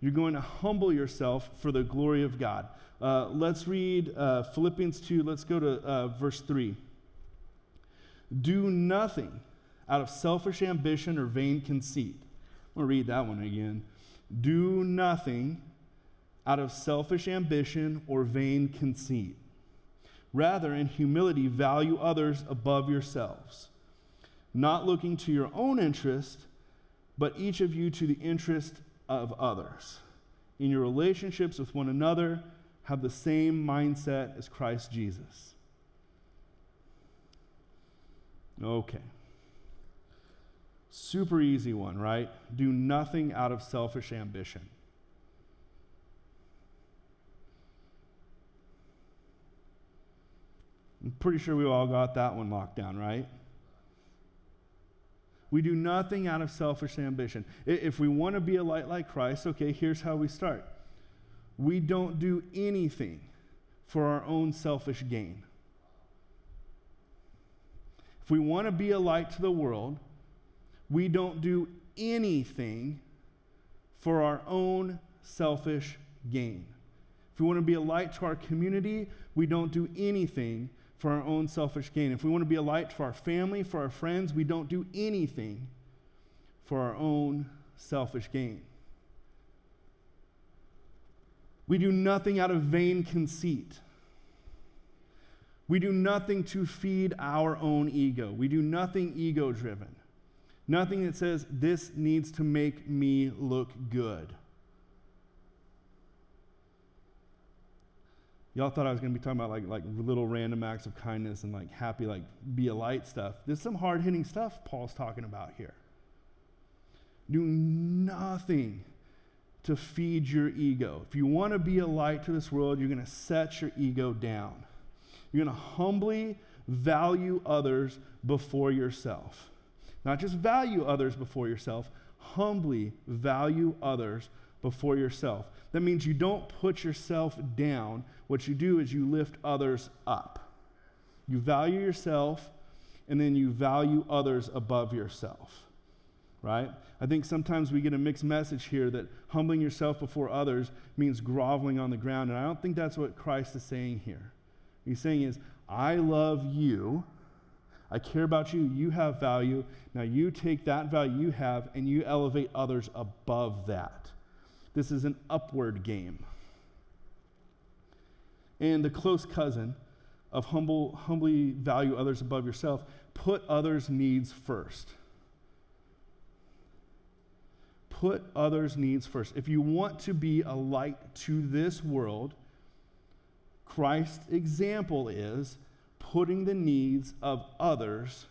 you're 0.00 0.12
going 0.12 0.34
to 0.34 0.40
humble 0.40 0.92
yourself 0.92 1.50
for 1.60 1.70
the 1.70 1.82
glory 1.82 2.22
of 2.22 2.38
God. 2.38 2.68
Uh, 3.00 3.28
let's 3.28 3.68
read 3.68 4.14
uh, 4.16 4.42
Philippians 4.44 5.00
2. 5.00 5.22
Let's 5.22 5.44
go 5.44 5.60
to 5.60 5.80
uh, 5.82 6.08
verse 6.08 6.40
3. 6.40 6.74
Do 8.40 8.70
nothing 8.70 9.40
out 9.88 10.00
of 10.00 10.10
selfish 10.10 10.62
ambition 10.62 11.18
or 11.18 11.26
vain 11.26 11.60
conceit. 11.60 12.16
I'm 12.74 12.82
going 12.82 12.84
to 12.84 12.88
read 12.88 13.06
that 13.08 13.26
one 13.26 13.42
again. 13.42 13.84
Do 14.40 14.82
nothing 14.84 15.60
out 16.46 16.58
of 16.58 16.72
selfish 16.72 17.28
ambition 17.28 18.02
or 18.06 18.22
vain 18.22 18.68
conceit. 18.68 19.36
Rather, 20.36 20.74
in 20.74 20.86
humility, 20.86 21.46
value 21.46 21.96
others 21.96 22.44
above 22.48 22.90
yourselves, 22.90 23.68
not 24.52 24.84
looking 24.84 25.16
to 25.16 25.32
your 25.32 25.50
own 25.54 25.78
interest, 25.78 26.40
but 27.16 27.32
each 27.38 27.62
of 27.62 27.74
you 27.74 27.88
to 27.88 28.06
the 28.06 28.18
interest 28.20 28.74
of 29.08 29.32
others. 29.40 30.00
In 30.58 30.70
your 30.70 30.82
relationships 30.82 31.58
with 31.58 31.74
one 31.74 31.88
another, 31.88 32.42
have 32.84 33.00
the 33.00 33.08
same 33.08 33.66
mindset 33.66 34.38
as 34.38 34.48
Christ 34.48 34.92
Jesus 34.92 35.54
Okay. 38.62 39.02
Super 40.90 41.40
easy 41.40 41.74
one, 41.74 41.98
right? 41.98 42.30
Do 42.54 42.72
nothing 42.72 43.32
out 43.32 43.52
of 43.52 43.62
selfish 43.62 44.12
ambition. 44.12 44.62
I'm 51.06 51.12
pretty 51.20 51.38
sure 51.38 51.54
we 51.54 51.64
all 51.64 51.86
got 51.86 52.16
that 52.16 52.34
one 52.34 52.50
locked 52.50 52.74
down, 52.74 52.98
right? 52.98 53.28
We 55.52 55.62
do 55.62 55.76
nothing 55.76 56.26
out 56.26 56.42
of 56.42 56.50
selfish 56.50 56.98
ambition. 56.98 57.44
If 57.64 58.00
we 58.00 58.08
want 58.08 58.34
to 58.34 58.40
be 58.40 58.56
a 58.56 58.64
light 58.64 58.88
like 58.88 59.08
Christ, 59.08 59.46
okay, 59.46 59.70
here's 59.70 60.00
how 60.00 60.16
we 60.16 60.26
start. 60.26 60.64
We 61.58 61.78
don't 61.78 62.18
do 62.18 62.42
anything 62.52 63.20
for 63.86 64.04
our 64.06 64.24
own 64.24 64.52
selfish 64.52 65.04
gain. 65.08 65.44
If 68.24 68.32
we 68.32 68.40
want 68.40 68.66
to 68.66 68.72
be 68.72 68.90
a 68.90 68.98
light 68.98 69.30
to 69.30 69.40
the 69.40 69.52
world, 69.52 70.00
we 70.90 71.06
don't 71.06 71.40
do 71.40 71.68
anything 71.96 72.98
for 74.00 74.22
our 74.22 74.40
own 74.48 74.98
selfish 75.22 75.98
gain. 76.32 76.66
If 77.32 77.40
we 77.40 77.46
want 77.46 77.58
to 77.58 77.62
be 77.62 77.74
a 77.74 77.80
light 77.80 78.12
to 78.14 78.26
our 78.26 78.34
community, 78.34 79.08
we 79.36 79.46
don't 79.46 79.70
do 79.70 79.88
anything 79.96 80.68
for 80.98 81.12
our 81.12 81.22
own 81.22 81.48
selfish 81.48 81.92
gain. 81.92 82.12
If 82.12 82.24
we 82.24 82.30
want 82.30 82.42
to 82.42 82.46
be 82.46 82.54
a 82.54 82.62
light 82.62 82.92
for 82.92 83.04
our 83.04 83.12
family, 83.12 83.62
for 83.62 83.80
our 83.80 83.90
friends, 83.90 84.32
we 84.32 84.44
don't 84.44 84.68
do 84.68 84.86
anything 84.94 85.68
for 86.64 86.80
our 86.80 86.96
own 86.96 87.48
selfish 87.76 88.30
gain. 88.32 88.62
We 91.68 91.78
do 91.78 91.92
nothing 91.92 92.38
out 92.38 92.50
of 92.50 92.62
vain 92.62 93.02
conceit. 93.02 93.80
We 95.68 95.80
do 95.80 95.92
nothing 95.92 96.44
to 96.44 96.64
feed 96.64 97.14
our 97.18 97.56
own 97.56 97.88
ego. 97.88 98.32
We 98.32 98.46
do 98.48 98.62
nothing 98.62 99.12
ego 99.16 99.50
driven. 99.52 99.94
Nothing 100.68 101.04
that 101.06 101.16
says, 101.16 101.46
this 101.50 101.92
needs 101.94 102.30
to 102.32 102.44
make 102.44 102.88
me 102.88 103.32
look 103.36 103.70
good. 103.90 104.32
Y'all 108.56 108.70
thought 108.70 108.86
I 108.86 108.90
was 108.90 109.00
going 109.00 109.12
to 109.12 109.18
be 109.18 109.22
talking 109.22 109.38
about 109.38 109.50
like, 109.50 109.68
like 109.68 109.82
little 109.98 110.26
random 110.26 110.62
acts 110.62 110.86
of 110.86 110.96
kindness 110.96 111.44
and 111.44 111.52
like 111.52 111.70
happy, 111.70 112.06
like 112.06 112.22
be 112.54 112.68
a 112.68 112.74
light 112.74 113.06
stuff. 113.06 113.34
There's 113.44 113.60
some 113.60 113.74
hard 113.74 114.00
hitting 114.00 114.24
stuff 114.24 114.64
Paul's 114.64 114.94
talking 114.94 115.24
about 115.24 115.52
here. 115.58 115.74
Do 117.30 117.42
nothing 117.42 118.82
to 119.64 119.76
feed 119.76 120.26
your 120.26 120.48
ego. 120.48 121.04
If 121.06 121.14
you 121.14 121.26
want 121.26 121.52
to 121.52 121.58
be 121.58 121.80
a 121.80 121.86
light 121.86 122.24
to 122.24 122.32
this 122.32 122.50
world, 122.50 122.78
you're 122.78 122.88
going 122.88 123.04
to 123.04 123.10
set 123.10 123.60
your 123.60 123.72
ego 123.76 124.14
down. 124.14 124.54
You're 125.32 125.44
going 125.44 125.54
to 125.54 125.62
humbly 125.62 126.38
value 126.66 127.42
others 127.44 127.98
before 128.24 128.72
yourself. 128.72 129.50
Not 130.02 130.18
just 130.18 130.32
value 130.32 130.86
others 130.86 131.14
before 131.14 131.46
yourself, 131.46 131.90
humbly 132.16 132.94
value 133.06 133.74
others 133.82 134.30
before 134.62 134.96
yourself. 134.96 135.46
That 135.72 135.80
means 135.80 136.06
you 136.06 136.14
don't 136.14 136.48
put 136.48 136.84
yourself 136.84 137.36
down. 137.56 138.04
What 138.26 138.48
you 138.48 138.54
do 138.54 138.78
is 138.78 138.92
you 138.92 139.06
lift 139.06 139.36
others 139.44 139.90
up. 140.06 140.52
You 141.28 141.38
value 141.38 141.80
yourself, 141.80 142.50
and 143.08 143.20
then 143.20 143.34
you 143.34 143.50
value 143.50 144.04
others 144.08 144.48
above 144.54 144.92
yourself. 144.92 145.62
Right? 146.42 146.70
I 147.00 147.06
think 147.06 147.24
sometimes 147.24 147.72
we 147.72 147.80
get 147.80 147.92
a 147.92 147.98
mixed 147.98 148.22
message 148.24 148.66
here 148.66 148.90
that 148.90 149.06
humbling 149.28 149.60
yourself 149.60 149.98
before 149.98 150.30
others 150.30 150.70
means 150.96 151.20
groveling 151.20 151.78
on 151.78 151.90
the 151.90 151.96
ground. 151.96 152.30
And 152.30 152.38
I 152.38 152.44
don't 152.44 152.62
think 152.62 152.76
that's 152.76 152.96
what 152.96 153.16
Christ 153.16 153.56
is 153.56 153.62
saying 153.62 154.02
here 154.04 154.32
he's 154.86 155.00
saying 155.00 155.22
is, 155.22 155.38
I 155.68 155.96
love 155.96 156.44
you. 156.46 157.04
I 157.90 157.98
care 157.98 158.22
about 158.22 158.54
you. 158.54 158.70
You 158.74 158.90
have 158.90 159.20
value. 159.20 159.64
Now 159.92 160.02
you 160.02 160.30
take 160.30 160.64
that 160.64 160.90
value 160.90 161.26
you 161.26 161.30
have 161.32 161.68
and 161.74 161.88
you 161.88 162.04
elevate 162.04 162.50
others 162.54 162.88
above 162.94 163.66
that. 163.66 164.10
This 164.76 164.90
is 164.90 165.06
an 165.06 165.16
upward 165.30 165.82
game. 165.82 166.18
and 168.60 168.84
the 168.84 168.90
close 168.90 169.24
cousin 169.24 169.74
of 170.30 170.46
humble, 170.46 170.94
humbly 170.96 171.50
value 171.52 171.96
others 171.96 172.20
above 172.20 172.44
yourself, 172.44 172.84
put 173.14 173.42
others' 173.48 173.88
needs 173.88 174.32
first. 174.32 174.90
Put 177.88 178.24
others' 178.34 178.76
needs 178.76 179.06
first. 179.06 179.34
If 179.34 179.48
you 179.48 179.62
want 179.62 179.98
to 180.00 180.12
be 180.12 180.42
a 180.42 180.54
light 180.54 181.14
to 181.26 181.40
this 181.40 181.82
world, 181.82 182.34
Christ's 183.64 184.28
example 184.30 185.08
is 185.08 185.56
putting 185.98 186.44
the 186.44 186.54
needs 186.54 187.14
of 187.22 187.46
others 187.58 188.26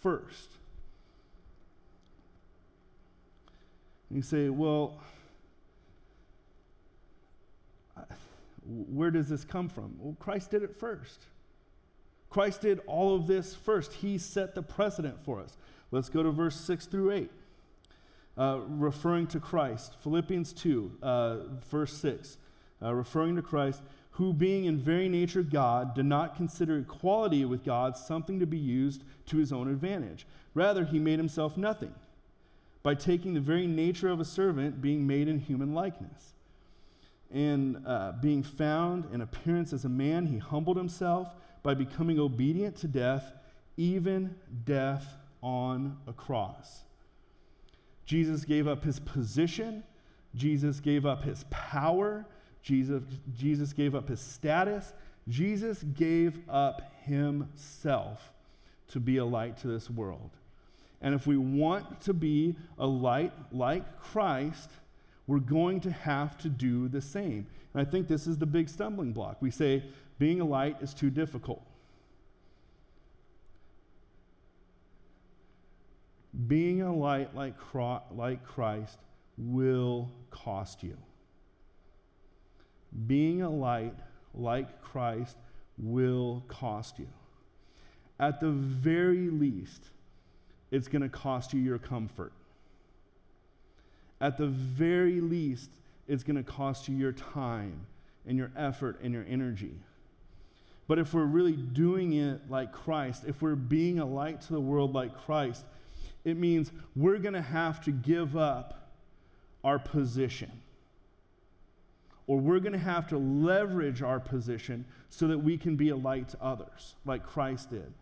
first. 0.00 0.48
you 4.10 4.22
say, 4.22 4.48
well, 4.48 4.98
where 8.68 9.10
does 9.10 9.28
this 9.28 9.44
come 9.44 9.68
from? 9.68 9.94
Well, 9.98 10.16
Christ 10.20 10.50
did 10.50 10.62
it 10.62 10.76
first. 10.76 11.24
Christ 12.28 12.60
did 12.60 12.80
all 12.86 13.14
of 13.14 13.26
this 13.26 13.54
first. 13.54 13.94
He 13.94 14.18
set 14.18 14.54
the 14.54 14.62
precedent 14.62 15.24
for 15.24 15.40
us. 15.40 15.56
Let's 15.90 16.10
go 16.10 16.22
to 16.22 16.30
verse 16.30 16.56
6 16.56 16.86
through 16.86 17.12
8. 17.12 17.30
Uh, 18.36 18.60
referring 18.68 19.26
to 19.28 19.40
Christ, 19.40 19.96
Philippians 20.02 20.52
2, 20.52 20.92
uh, 21.02 21.36
verse 21.70 21.94
6, 21.94 22.36
uh, 22.80 22.94
referring 22.94 23.34
to 23.36 23.42
Christ, 23.42 23.82
who 24.12 24.32
being 24.32 24.66
in 24.66 24.78
very 24.78 25.08
nature 25.08 25.42
God, 25.42 25.94
did 25.94 26.04
not 26.04 26.36
consider 26.36 26.78
equality 26.78 27.44
with 27.44 27.64
God 27.64 27.96
something 27.96 28.38
to 28.38 28.46
be 28.46 28.58
used 28.58 29.02
to 29.26 29.38
his 29.38 29.52
own 29.52 29.68
advantage. 29.68 30.26
Rather, 30.54 30.84
he 30.84 30.98
made 30.98 31.18
himself 31.18 31.56
nothing 31.56 31.94
by 32.82 32.94
taking 32.94 33.34
the 33.34 33.40
very 33.40 33.66
nature 33.66 34.08
of 34.08 34.20
a 34.20 34.24
servant, 34.24 34.80
being 34.80 35.06
made 35.06 35.26
in 35.26 35.40
human 35.40 35.74
likeness 35.74 36.34
and 37.32 37.82
uh, 37.86 38.12
being 38.20 38.42
found 38.42 39.06
in 39.12 39.20
appearance 39.20 39.72
as 39.72 39.84
a 39.84 39.88
man, 39.88 40.26
he 40.26 40.38
humbled 40.38 40.76
himself 40.76 41.28
by 41.62 41.74
becoming 41.74 42.18
obedient 42.18 42.76
to 42.76 42.88
death, 42.88 43.32
even 43.76 44.34
death 44.64 45.06
on 45.42 45.98
a 46.06 46.12
cross. 46.12 46.82
Jesus 48.06 48.44
gave 48.44 48.66
up 48.66 48.84
his 48.84 48.98
position, 49.00 49.84
Jesus 50.34 50.80
gave 50.80 51.04
up 51.04 51.24
his 51.24 51.44
power, 51.50 52.24
Jesus, 52.62 53.02
Jesus 53.36 53.72
gave 53.72 53.94
up 53.94 54.08
his 54.08 54.20
status, 54.20 54.92
Jesus 55.28 55.82
gave 55.82 56.38
up 56.48 56.90
himself 57.04 58.32
to 58.88 59.00
be 59.00 59.18
a 59.18 59.24
light 59.24 59.58
to 59.58 59.68
this 59.68 59.90
world. 59.90 60.30
And 61.00 61.14
if 61.14 61.26
we 61.26 61.36
want 61.36 62.00
to 62.02 62.14
be 62.14 62.56
a 62.78 62.86
light 62.86 63.32
like 63.52 64.00
Christ, 64.00 64.70
we're 65.28 65.38
going 65.38 65.78
to 65.78 65.92
have 65.92 66.38
to 66.38 66.48
do 66.48 66.88
the 66.88 67.02
same. 67.02 67.46
And 67.72 67.86
I 67.86 67.88
think 67.88 68.08
this 68.08 68.26
is 68.26 68.38
the 68.38 68.46
big 68.46 68.68
stumbling 68.68 69.12
block. 69.12 69.36
We 69.40 69.50
say 69.50 69.84
being 70.18 70.40
a 70.40 70.44
light 70.44 70.78
is 70.80 70.94
too 70.94 71.10
difficult. 71.10 71.62
Being 76.46 76.80
a 76.80 76.94
light 76.94 77.36
like, 77.36 77.54
like 78.10 78.44
Christ 78.44 78.98
will 79.36 80.10
cost 80.30 80.82
you. 80.82 80.96
Being 83.06 83.42
a 83.42 83.50
light 83.50 83.94
like 84.34 84.80
Christ 84.80 85.36
will 85.76 86.42
cost 86.48 86.98
you. 86.98 87.08
At 88.18 88.40
the 88.40 88.50
very 88.50 89.28
least, 89.28 89.90
it's 90.70 90.88
going 90.88 91.02
to 91.02 91.08
cost 91.10 91.52
you 91.52 91.60
your 91.60 91.78
comfort 91.78 92.32
at 94.20 94.36
the 94.36 94.46
very 94.46 95.20
least, 95.20 95.70
it's 96.06 96.24
going 96.24 96.36
to 96.36 96.42
cost 96.42 96.88
you 96.88 96.96
your 96.96 97.12
time 97.12 97.86
and 98.26 98.36
your 98.36 98.50
effort 98.56 99.00
and 99.02 99.12
your 99.12 99.24
energy. 99.28 99.72
But 100.86 100.98
if 100.98 101.12
we're 101.12 101.24
really 101.24 101.52
doing 101.52 102.14
it 102.14 102.50
like 102.50 102.72
Christ, 102.72 103.24
if 103.26 103.42
we're 103.42 103.54
being 103.54 103.98
a 103.98 104.06
light 104.06 104.40
to 104.42 104.52
the 104.52 104.60
world 104.60 104.94
like 104.94 105.16
Christ, 105.24 105.64
it 106.24 106.36
means 106.36 106.72
we're 106.96 107.18
going 107.18 107.34
to 107.34 107.42
have 107.42 107.82
to 107.84 107.92
give 107.92 108.36
up 108.36 108.90
our 109.62 109.78
position. 109.78 110.50
Or 112.26 112.38
we're 112.38 112.60
going 112.60 112.72
to 112.72 112.78
have 112.78 113.06
to 113.08 113.18
leverage 113.18 114.02
our 114.02 114.18
position 114.18 114.84
so 115.10 115.28
that 115.28 115.38
we 115.38 115.56
can 115.56 115.76
be 115.76 115.90
a 115.90 115.96
light 115.96 116.30
to 116.30 116.42
others, 116.42 116.94
like 117.04 117.24
Christ 117.24 117.70
did. 117.70 117.92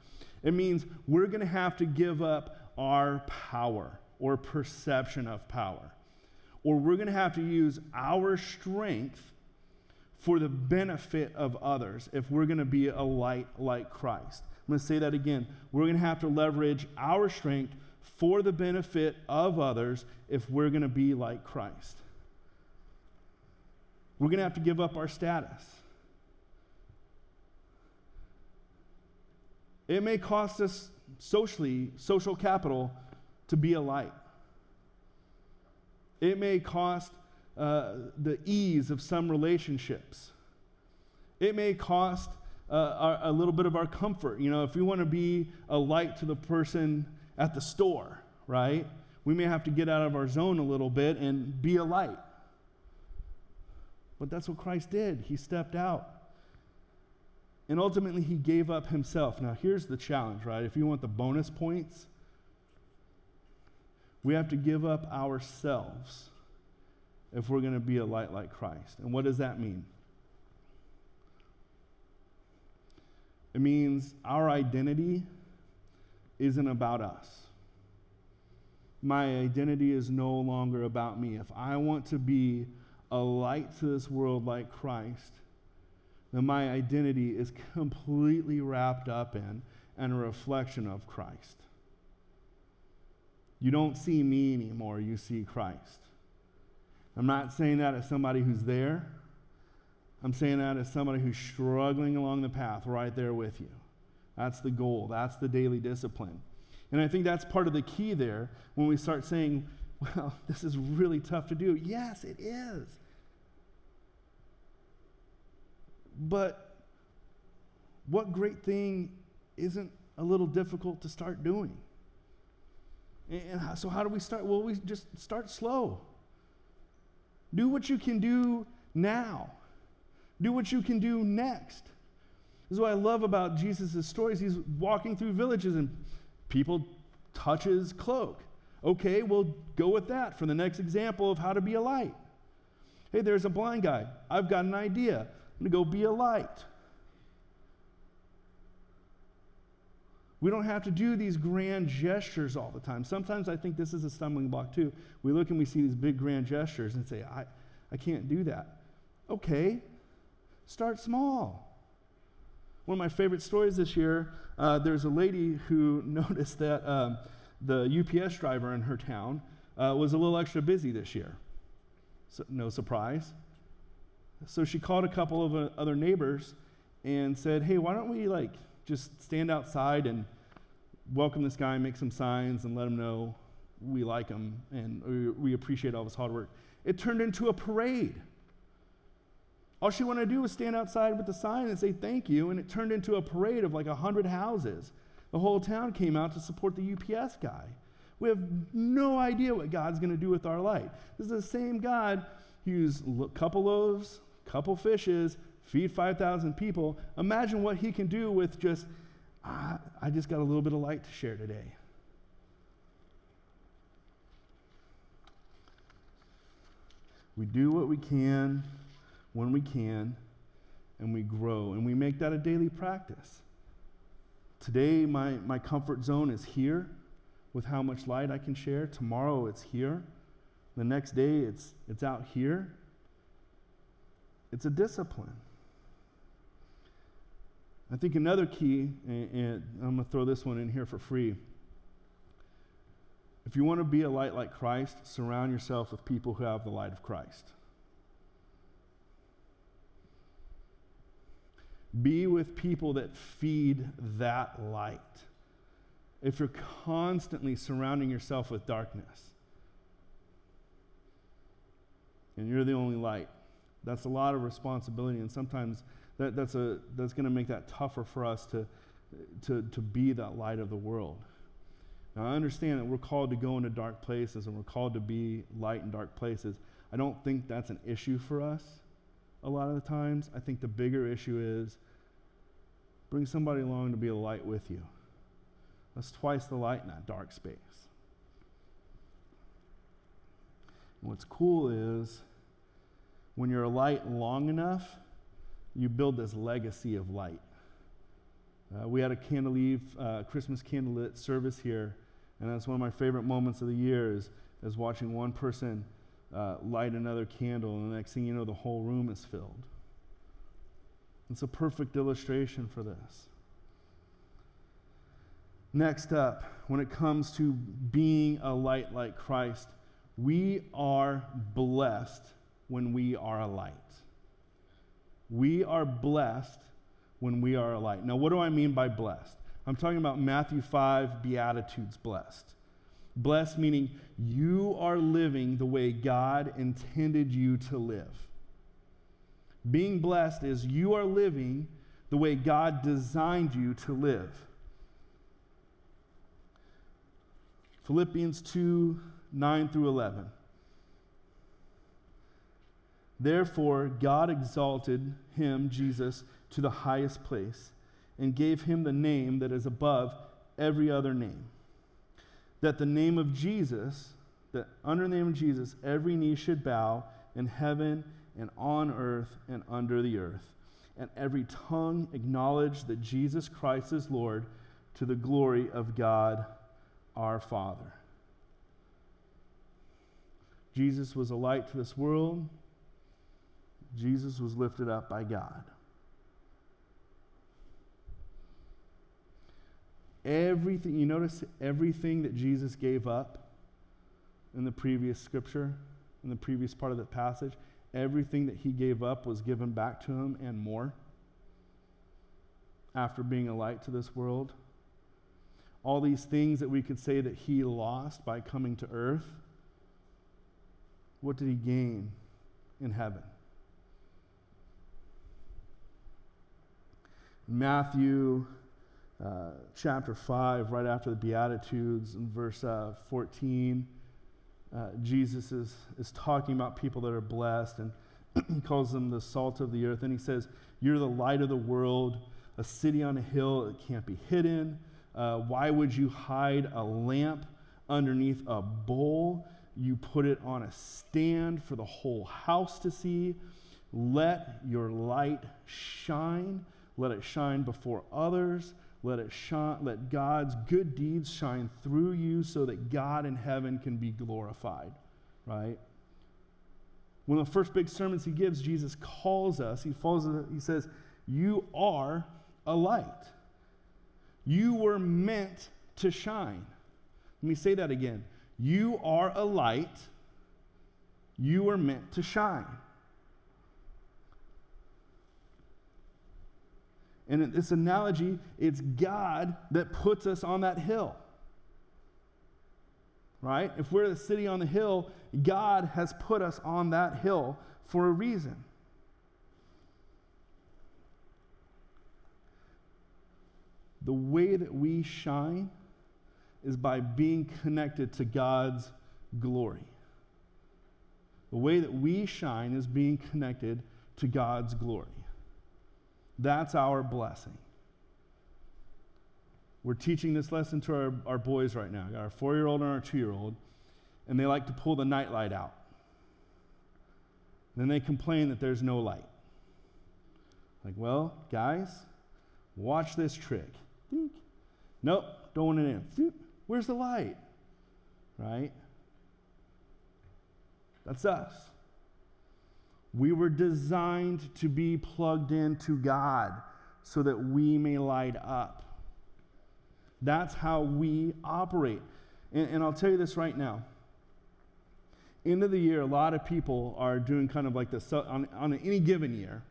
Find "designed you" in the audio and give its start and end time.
342.83-343.75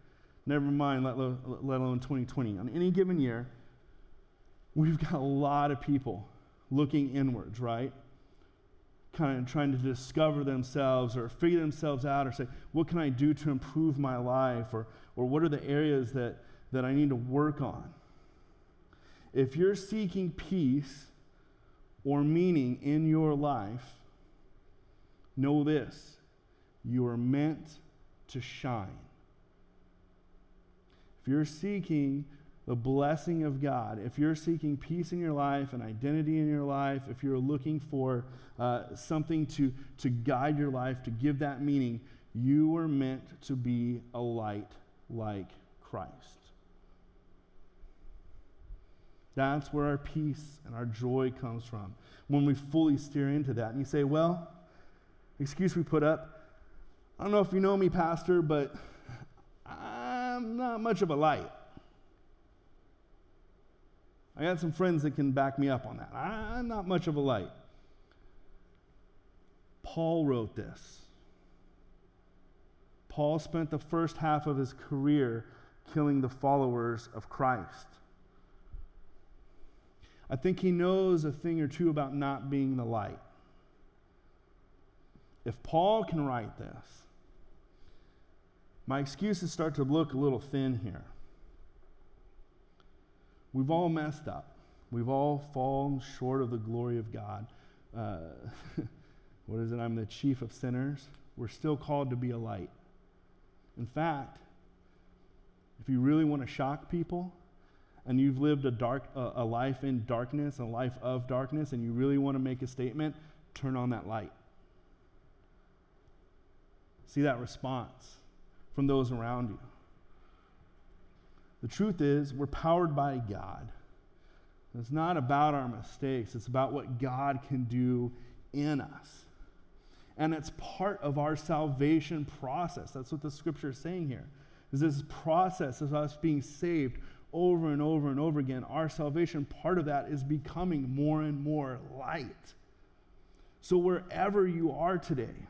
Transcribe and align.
never 0.46 0.66
mind, 0.66 1.04
let, 1.04 1.18
let 1.18 1.82
alone 1.82 2.00
2020. 2.00 2.58
On 2.58 2.70
any 2.74 2.92
given 2.92 3.20
year, 3.20 3.48
we've 4.74 5.00
got 5.00 5.14
a 5.14 5.18
lot 5.18 5.72
of 5.72 5.82
people 5.82 6.28
looking 6.72 7.14
inwards, 7.14 7.60
right? 7.60 7.92
Kind 9.16 9.40
of 9.40 9.52
trying 9.52 9.72
to 9.72 9.78
discover 9.78 10.44
themselves 10.44 11.18
or 11.18 11.30
figure 11.30 11.60
themselves 11.60 12.06
out 12.06 12.28
or 12.28 12.32
say, 12.32 12.48
what 12.72 12.88
can 12.88 13.00
I 13.00 13.10
do 13.10 13.34
to 13.34 13.50
improve 13.50 13.98
my 13.98 14.18
life? 14.18 14.74
Or, 14.74 14.88
or 15.16 15.26
what 15.26 15.42
are 15.44 15.50
the 15.50 15.64
areas 15.66 16.12
that, 16.14 16.38
that 16.72 16.86
I 16.86 16.94
need 16.94 17.10
to 17.10 17.16
work 17.16 17.62
on? 17.62 17.94
If 19.34 19.56
you're 19.56 19.76
seeking 19.76 20.32
peace 20.32 21.06
or 22.04 22.24
meaning 22.24 22.80
in 22.82 23.08
your 23.08 23.34
life, 23.34 23.86
know 25.36 25.64
this 25.64 26.18
you 26.84 27.06
are 27.08 27.18
meant 27.18 27.80
to 28.28 28.40
shine. 28.40 29.00
If 31.22 31.28
you're 31.28 31.46
seeking 31.46 32.26
the 32.68 32.76
blessing 32.76 33.44
of 33.44 33.62
God, 33.62 34.00
if 34.04 34.18
you're 34.18 34.36
seeking 34.36 34.76
peace 34.76 35.12
in 35.12 35.20
your 35.20 35.34
life, 35.34 35.74
an 35.74 35.82
identity 35.82 36.40
in 36.40 36.50
your 36.50 36.64
life, 36.64 37.04
if 37.10 37.24
you're 37.24 37.38
looking 37.38 37.80
for 37.80 38.26
uh, 38.58 38.96
something 38.96 39.46
to, 39.46 39.72
to 40.00 40.10
guide 40.10 40.58
your 40.58 40.72
life, 40.72 41.04
to 41.04 41.12
give 41.12 41.40
that 41.40 41.62
meaning, 41.62 42.02
you 42.34 42.70
were 42.70 42.88
meant 42.88 43.42
to 43.44 43.56
be 43.56 44.02
a 44.14 44.20
light 44.20 44.72
like 45.10 45.50
Christ. 45.82 46.12
That's 49.36 49.72
where 49.72 49.86
our 49.86 49.98
peace 49.98 50.60
and 50.66 50.74
our 50.74 50.86
joy 50.86 51.32
comes 51.40 51.66
from 51.66 51.94
when 52.28 52.46
we 52.46 52.56
fully 52.56 52.98
steer 52.98 53.30
into 53.30 53.54
that. 53.54 53.72
And 53.72 53.80
you 53.80 53.86
say, 53.86 54.04
well, 54.04 54.52
excuse 55.40 55.76
we 55.76 55.84
put 55.84 56.04
up, 56.04 56.42
I 57.20 57.24
don't 57.24 57.32
know 57.32 57.42
if 57.42 57.54
you 57.54 57.60
know 57.60 57.78
me, 57.78 57.90
Pastor, 57.90 58.42
but 58.42 58.76
I'm 59.66 60.58
not 60.58 60.82
much 60.82 61.02
of 61.02 61.12
a 61.12 61.16
light. 61.16 61.50
I 64.38 64.44
got 64.44 64.60
some 64.60 64.72
friends 64.72 65.04
that 65.04 65.12
can 65.12 65.32
back 65.32 65.58
me 65.58 65.70
up 65.70 65.86
on 65.86 65.98
that. 65.98 66.14
I'm 66.14 66.68
not 66.68 66.88
much 66.88 67.08
of 67.08 67.16
a 67.16 67.22
light. 67.22 67.52
Paul 69.84 70.26
wrote 70.26 70.56
this. 70.56 71.00
Paul 73.08 73.40
spent 73.40 73.70
the 73.70 73.80
first 73.80 74.18
half 74.18 74.46
of 74.46 74.58
his 74.58 74.74
career 74.74 75.46
killing 75.94 76.20
the 76.20 76.30
followers 76.30 77.08
of 77.14 77.30
Christ. 77.30 77.88
I 80.30 80.36
think 80.36 80.60
he 80.60 80.72
knows 80.72 81.24
a 81.24 81.32
thing 81.32 81.62
or 81.62 81.68
two 81.68 81.90
about 81.90 82.14
not 82.14 82.50
being 82.50 82.76
the 82.76 82.84
light. 82.84 83.20
If 85.46 85.62
Paul 85.64 86.04
can 86.04 86.26
write 86.26 86.58
this, 86.58 87.04
my 88.88 89.00
excuses 89.00 89.52
start 89.52 89.76
to 89.76 89.84
look 89.84 90.14
a 90.14 90.18
little 90.18 90.40
thin 90.40 90.80
here. 90.84 91.04
We've 93.56 93.72
all 93.72 93.88
messed 93.88 94.28
up. 94.28 94.52
We've 94.92 95.08
all 95.08 95.42
fallen 95.54 96.02
short 96.18 96.42
of 96.42 96.52
the 96.52 96.58
glory 96.58 96.98
of 96.98 97.14
God. 97.14 97.48
Uh, 97.98 98.18
what 99.46 99.62
is 99.62 99.72
it? 99.72 99.80
I'm 99.80 99.96
the 99.96 100.06
chief 100.06 100.42
of 100.42 100.52
sinners. 100.52 101.08
We're 101.38 101.48
still 101.48 101.78
called 101.78 102.10
to 102.10 102.18
be 102.18 102.32
a 102.32 102.38
light. 102.38 102.70
In 103.78 103.86
fact, 103.86 104.40
if 105.82 105.88
you 105.88 106.02
really 106.02 106.26
want 106.26 106.42
to 106.42 106.48
shock 106.50 106.92
people, 106.92 107.32
and 108.06 108.20
you've 108.20 108.40
lived 108.40 108.66
a 108.66 108.72
dark 108.72 109.06
a 109.16 109.46
life 109.46 109.86
in 109.86 110.04
darkness, 110.06 110.60
a 110.60 110.66
life 110.66 110.94
of 111.02 111.26
darkness, 111.26 111.72
and 111.72 111.82
you 111.82 111.94
really 111.94 112.18
want 112.18 112.36
to 112.36 112.40
make 112.40 112.62
a 112.62 112.68
statement, 112.68 113.16
turn 113.54 113.78
on 113.78 113.90
that 113.92 114.06
light. 114.06 114.34
See 117.08 117.22
that 117.22 117.40
response 117.40 118.18
from 118.76 118.88
those 118.88 119.14
around 119.14 119.48
you. 119.48 119.60
The 121.66 121.72
truth 121.72 122.00
is, 122.00 122.32
we're 122.32 122.46
powered 122.46 122.96
by 122.96 123.20
God. 123.28 123.68
It's 124.78 124.92
not 124.92 125.18
about 125.18 125.56
our 125.56 125.68
mistakes, 125.68 126.36
it's 126.36 126.46
about 126.46 126.72
what 126.74 127.00
God 127.00 127.40
can 127.48 127.64
do 127.64 128.12
in 128.54 128.80
us. 128.80 129.26
And 130.16 130.36
it's 130.36 130.52
part 130.60 131.02
of 131.02 131.18
our 131.18 131.36
salvation 131.36 132.28
process. 132.40 132.92
That's 132.92 133.12
what 133.12 133.24
the 133.24 133.32
scripture 133.32 133.70
is 133.70 133.80
saying 133.80 134.10
here. 134.10 134.28
Is 134.72 134.82
this 134.82 135.02
process 135.10 135.82
of 135.82 135.96
us 135.96 136.16
being 136.16 136.44
saved 136.44 137.00
over 137.34 137.74
and 137.74 137.82
over 137.82 138.10
and 138.10 138.20
over 138.20 138.40
again. 138.40 138.64
Our 138.66 138.88
salvation, 138.88 139.46
part 139.46 139.80
of 139.80 139.86
that 139.86 140.10
is 140.10 140.24
becoming 140.24 140.94
more 140.94 141.24
and 141.24 141.44
more 141.44 141.80
light. 141.98 142.54
So 143.62 143.78
wherever 143.78 144.48
you 144.48 144.72
are 144.72 145.00
today, 145.00 145.48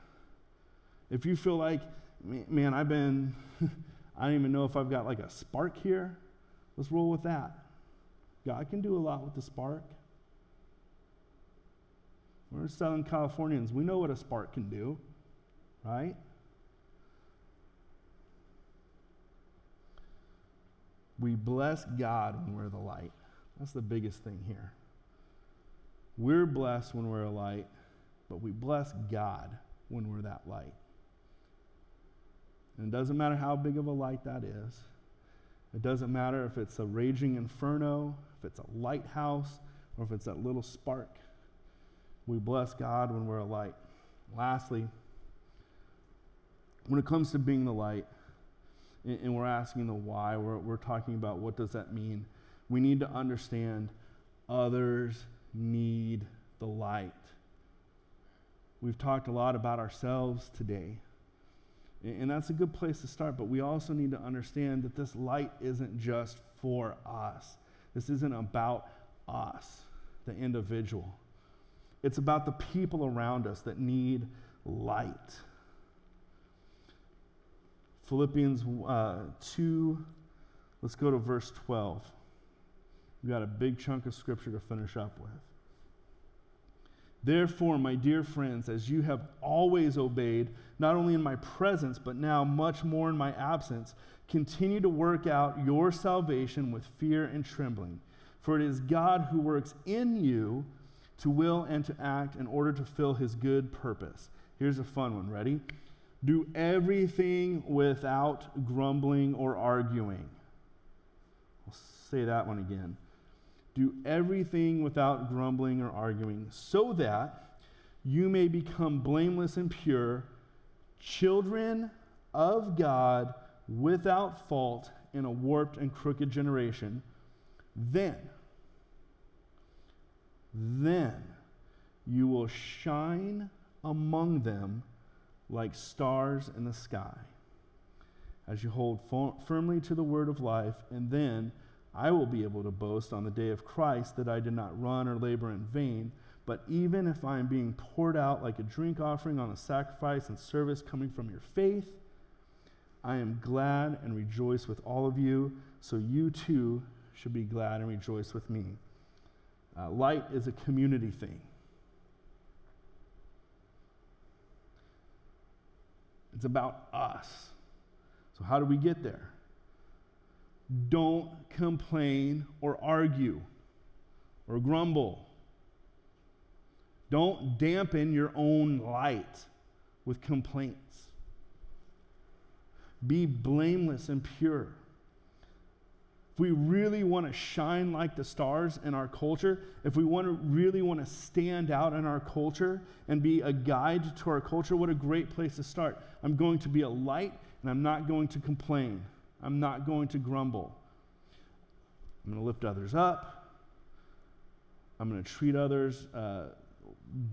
if 1.11 1.25
you 1.25 1.35
feel 1.35 1.57
like, 1.57 1.81
man, 2.23 2.73
I've 2.73 2.87
been 2.87 3.35
I 4.17 4.25
don't 4.25 4.35
even 4.35 4.51
know 4.51 4.65
if 4.65 4.75
I've 4.77 4.89
got 4.89 5.05
like 5.05 5.19
a 5.19 5.29
spark 5.29 5.77
here. 5.81 6.17
Let's 6.77 6.91
roll 6.91 7.09
with 7.09 7.23
that. 7.23 7.51
God 8.45 8.69
can 8.69 8.81
do 8.81 8.97
a 8.97 8.99
lot 8.99 9.23
with 9.23 9.33
the 9.35 9.41
spark. 9.41 9.83
We're 12.51 12.67
Southern 12.67 13.03
Californians. 13.03 13.71
We 13.71 13.83
know 13.83 13.97
what 13.97 14.09
a 14.09 14.15
spark 14.15 14.53
can 14.53 14.69
do, 14.69 14.97
right? 15.83 16.15
We 21.19 21.31
bless 21.35 21.85
God 21.97 22.45
when 22.45 22.55
we're 22.55 22.69
the 22.69 22.77
light. 22.77 23.11
That's 23.59 23.71
the 23.71 23.81
biggest 23.81 24.23
thing 24.23 24.39
here. 24.47 24.73
We're 26.17 26.45
blessed 26.45 26.93
when 26.93 27.09
we're 27.09 27.23
a 27.23 27.31
light, 27.31 27.67
but 28.29 28.41
we 28.41 28.51
bless 28.51 28.93
God 29.11 29.49
when 29.89 30.11
we're 30.11 30.21
that 30.21 30.41
light. 30.47 30.73
And 32.77 32.87
it 32.87 32.97
doesn't 32.97 33.17
matter 33.17 33.35
how 33.35 33.55
big 33.55 33.77
of 33.77 33.87
a 33.87 33.91
light 33.91 34.23
that 34.25 34.43
is. 34.43 34.75
It 35.73 35.81
doesn't 35.81 36.11
matter 36.11 36.45
if 36.45 36.57
it's 36.57 36.79
a 36.79 36.85
raging 36.85 37.35
inferno, 37.37 38.15
if 38.39 38.45
it's 38.45 38.59
a 38.59 38.65
lighthouse, 38.75 39.59
or 39.97 40.05
if 40.05 40.11
it's 40.11 40.25
that 40.25 40.43
little 40.43 40.63
spark. 40.63 41.17
We 42.27 42.37
bless 42.37 42.73
God 42.73 43.11
when 43.11 43.27
we're 43.27 43.39
a 43.39 43.45
light. 43.45 43.75
Lastly, 44.35 44.87
when 46.87 46.99
it 46.99 47.05
comes 47.05 47.31
to 47.31 47.39
being 47.39 47.65
the 47.65 47.73
light, 47.73 48.05
and 49.05 49.35
we're 49.35 49.45
asking 49.45 49.87
the 49.87 49.93
why, 49.93 50.35
we're, 50.37 50.57
we're 50.57 50.77
talking 50.77 51.15
about 51.15 51.37
what 51.37 51.55
does 51.55 51.71
that 51.71 51.93
mean, 51.93 52.25
we 52.69 52.79
need 52.79 52.99
to 53.01 53.09
understand 53.09 53.89
others 54.49 55.25
need 55.53 56.25
the 56.59 56.65
light. 56.65 57.13
We've 58.81 58.97
talked 58.97 59.27
a 59.27 59.31
lot 59.31 59.55
about 59.55 59.79
ourselves 59.79 60.49
today. 60.55 60.97
And 62.05 62.29
that's 62.29 62.51
a 62.51 62.53
good 62.53 62.71
place 62.71 63.01
to 63.01 63.07
start, 63.07 63.35
but 63.35 63.45
we 63.45 63.61
also 63.61 63.91
need 63.91 64.11
to 64.11 64.19
understand 64.19 64.83
that 64.83 64.95
this 64.95 65.15
light 65.15 65.51
isn't 65.59 65.97
just 65.97 66.37
for 66.61 66.95
us. 67.03 67.57
This 67.95 68.09
isn't 68.09 68.33
about 68.33 68.87
us, 69.27 69.81
the 70.27 70.35
individual. 70.35 71.17
It's 72.03 72.19
about 72.19 72.45
the 72.45 72.51
people 72.51 73.05
around 73.05 73.47
us 73.47 73.61
that 73.61 73.79
need 73.79 74.27
light. 74.65 75.15
Philippians 78.05 78.63
uh, 78.87 79.23
2, 79.55 80.05
let's 80.83 80.93
go 80.93 81.09
to 81.09 81.17
verse 81.17 81.51
12. 81.65 82.03
We've 83.23 83.31
got 83.31 83.41
a 83.41 83.47
big 83.47 83.79
chunk 83.79 84.05
of 84.05 84.13
scripture 84.13 84.51
to 84.51 84.59
finish 84.59 84.95
up 84.95 85.19
with. 85.19 85.31
Therefore, 87.25 87.79
my 87.79 87.95
dear 87.95 88.23
friends, 88.23 88.69
as 88.69 88.87
you 88.87 89.01
have 89.01 89.21
always 89.41 89.97
obeyed, 89.97 90.49
not 90.77 90.95
only 90.95 91.15
in 91.15 91.23
my 91.23 91.35
presence, 91.37 91.97
but 91.97 92.15
now 92.15 92.43
much 92.43 92.83
more 92.83 93.09
in 93.09 93.17
my 93.17 93.31
absence, 93.31 93.95
continue 94.29 94.79
to 94.79 94.89
work 94.89 95.25
out 95.25 95.57
your 95.65 95.91
salvation 95.91 96.71
with 96.71 96.85
fear 96.99 97.25
and 97.25 97.43
trembling. 97.43 97.99
For 98.41 98.59
it 98.59 98.61
is 98.61 98.79
God 98.79 99.29
who 99.31 99.41
works 99.41 99.73
in 99.87 100.23
you 100.23 100.65
to 101.17 101.31
will 101.31 101.63
and 101.63 101.83
to 101.85 101.95
act 101.99 102.35
in 102.35 102.45
order 102.45 102.71
to 102.73 102.85
fill 102.85 103.15
his 103.15 103.33
good 103.33 103.73
purpose. 103.73 104.29
Here's 104.59 104.77
a 104.77 104.83
fun 104.83 105.15
one. 105.15 105.31
Ready? 105.31 105.59
Do 106.23 106.45
everything 106.53 107.63
without 107.65 108.65
grumbling 108.67 109.33
or 109.33 109.57
arguing. 109.57 110.29
I'll 111.67 111.75
say 112.11 112.25
that 112.25 112.45
one 112.45 112.59
again. 112.59 112.97
Do 113.75 113.93
everything 114.05 114.81
without 114.81 115.29
grumbling 115.29 115.81
or 115.81 115.91
arguing, 115.91 116.47
so 116.49 116.93
that 116.93 117.57
you 118.03 118.29
may 118.29 118.47
become 118.47 119.01
blameless 119.01 119.57
and 119.57 119.69
pure, 119.69 120.23
children 120.99 121.91
of 122.33 122.77
God 122.77 123.33
without 123.67 124.47
fault 124.47 124.91
in 125.13 125.25
a 125.25 125.31
warped 125.31 125.77
and 125.77 125.93
crooked 125.93 126.31
generation. 126.31 127.01
Then, 127.75 128.15
then 130.53 131.21
you 132.07 132.27
will 132.27 132.47
shine 132.47 133.49
among 133.83 134.41
them 134.41 134.83
like 135.49 135.75
stars 135.75 136.49
in 136.55 136.63
the 136.63 136.73
sky 136.73 137.15
as 138.47 138.63
you 138.63 138.69
hold 138.69 138.99
firmly 139.47 139.81
to 139.81 139.95
the 139.95 140.03
word 140.03 140.29
of 140.29 140.39
life, 140.39 140.75
and 140.91 141.09
then 141.09 141.51
I 141.97 142.11
will 142.11 142.25
be 142.25 142.43
able 142.43 142.63
to 142.63 142.71
boast 142.71 143.13
on 143.13 143.23
the 143.23 143.31
day 143.31 143.49
of 143.49 143.63
Christ 143.63 144.17
that 144.17 144.27
I 144.27 144.39
did 144.39 144.53
not 144.53 144.79
run 144.81 145.07
or 145.07 145.17
labor 145.17 145.51
in 145.51 145.65
vain. 145.71 146.11
But 146.45 146.63
even 146.69 147.07
if 147.07 147.23
I 147.23 147.39
am 147.39 147.47
being 147.47 147.73
poured 147.73 148.17
out 148.17 148.43
like 148.43 148.59
a 148.59 148.63
drink 148.63 148.99
offering 148.99 149.39
on 149.39 149.49
a 149.49 149.57
sacrifice 149.57 150.29
and 150.29 150.37
service 150.37 150.81
coming 150.81 151.09
from 151.09 151.29
your 151.29 151.41
faith, 151.55 151.87
I 153.03 153.15
am 153.15 153.39
glad 153.41 153.97
and 154.03 154.15
rejoice 154.15 154.67
with 154.67 154.79
all 154.83 155.07
of 155.07 155.17
you, 155.17 155.55
so 155.79 155.95
you 155.95 156.29
too 156.29 156.83
should 157.13 157.33
be 157.33 157.43
glad 157.43 157.81
and 157.81 157.87
rejoice 157.87 158.33
with 158.33 158.49
me. 158.49 158.65
Uh, 159.77 159.89
light 159.89 160.23
is 160.33 160.47
a 160.47 160.51
community 160.51 161.11
thing. 161.11 161.39
It's 166.35 166.45
about 166.45 166.87
us. 166.93 167.49
So, 168.37 168.43
how 168.43 168.59
do 168.59 168.65
we 168.65 168.75
get 168.75 169.01
there? 169.01 169.29
Don't 170.89 171.29
complain 171.49 172.45
or 172.61 172.77
argue 172.83 173.41
or 174.47 174.59
grumble. 174.59 175.25
Don't 177.09 177.57
dampen 177.57 178.13
your 178.13 178.31
own 178.35 178.79
light 178.79 179.45
with 180.05 180.21
complaints. 180.21 181.09
Be 183.05 183.25
blameless 183.25 184.09
and 184.09 184.23
pure. 184.37 184.69
If 186.33 186.39
we 186.39 186.51
really 186.51 187.03
want 187.03 187.27
to 187.27 187.31
shine 187.31 187.93
like 187.93 188.15
the 188.15 188.23
stars 188.23 188.79
in 188.83 188.93
our 188.93 189.07
culture, 189.07 189.59
if 189.85 189.95
we 189.95 190.03
want 190.03 190.27
to 190.27 190.33
really 190.33 190.81
want 190.81 190.99
to 190.99 191.05
stand 191.05 191.71
out 191.71 191.93
in 191.93 192.05
our 192.05 192.19
culture 192.19 192.81
and 193.07 193.23
be 193.23 193.39
a 193.39 193.53
guide 193.53 194.17
to 194.17 194.29
our 194.31 194.41
culture, 194.41 194.75
what 194.75 194.89
a 194.89 194.95
great 194.95 195.29
place 195.29 195.55
to 195.55 195.63
start. 195.63 196.01
I'm 196.23 196.35
going 196.35 196.59
to 196.59 196.69
be 196.69 196.81
a 196.81 196.89
light 196.89 197.33
and 197.61 197.71
I'm 197.71 197.81
not 197.81 198.07
going 198.07 198.27
to 198.29 198.39
complain. 198.39 199.01
I'm 199.45 199.59
not 199.59 199.85
going 199.85 200.07
to 200.09 200.17
grumble. 200.17 200.75
I'm 202.25 202.33
going 202.33 202.41
to 202.41 202.47
lift 202.47 202.65
others 202.65 202.95
up. 202.95 203.45
I'm 204.99 205.07
going 205.07 205.23
to 205.23 205.29
treat 205.29 205.55
others 205.55 206.07
uh, 206.15 206.45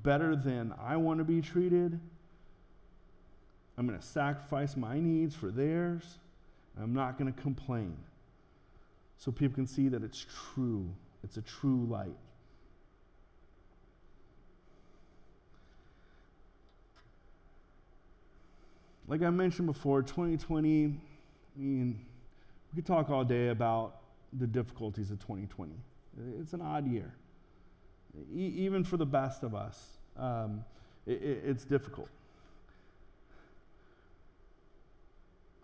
better 0.02 0.36
than 0.36 0.74
I 0.78 0.98
want 0.98 1.18
to 1.18 1.24
be 1.24 1.40
treated. 1.40 1.98
I'm 3.78 3.86
going 3.86 3.98
to 3.98 4.04
sacrifice 4.04 4.76
my 4.76 5.00
needs 5.00 5.34
for 5.34 5.50
theirs. 5.50 6.18
I'm 6.78 6.92
not 6.92 7.16
going 7.16 7.32
to 7.32 7.40
complain. 7.40 7.96
So 9.16 9.32
people 9.32 9.54
can 9.54 9.66
see 9.66 9.88
that 9.88 10.02
it's 10.02 10.26
true. 10.54 10.90
It's 11.24 11.38
a 11.38 11.42
true 11.42 11.86
light. 11.88 12.16
Like 19.08 19.22
I 19.22 19.30
mentioned 19.30 19.66
before, 19.66 20.02
2020, 20.02 21.00
I 21.56 21.60
mean, 21.60 21.98
we 22.72 22.76
could 22.76 22.86
talk 22.86 23.10
all 23.10 23.24
day 23.24 23.48
about 23.48 23.96
the 24.32 24.46
difficulties 24.46 25.10
of 25.10 25.18
2020. 25.20 25.72
It's 26.40 26.52
an 26.52 26.62
odd 26.62 26.90
year. 26.90 27.12
E- 28.34 28.52
even 28.56 28.84
for 28.84 28.96
the 28.96 29.06
best 29.06 29.42
of 29.42 29.54
us, 29.54 29.98
um, 30.16 30.64
it, 31.06 31.22
it, 31.22 31.42
it's 31.44 31.64
difficult. 31.64 32.08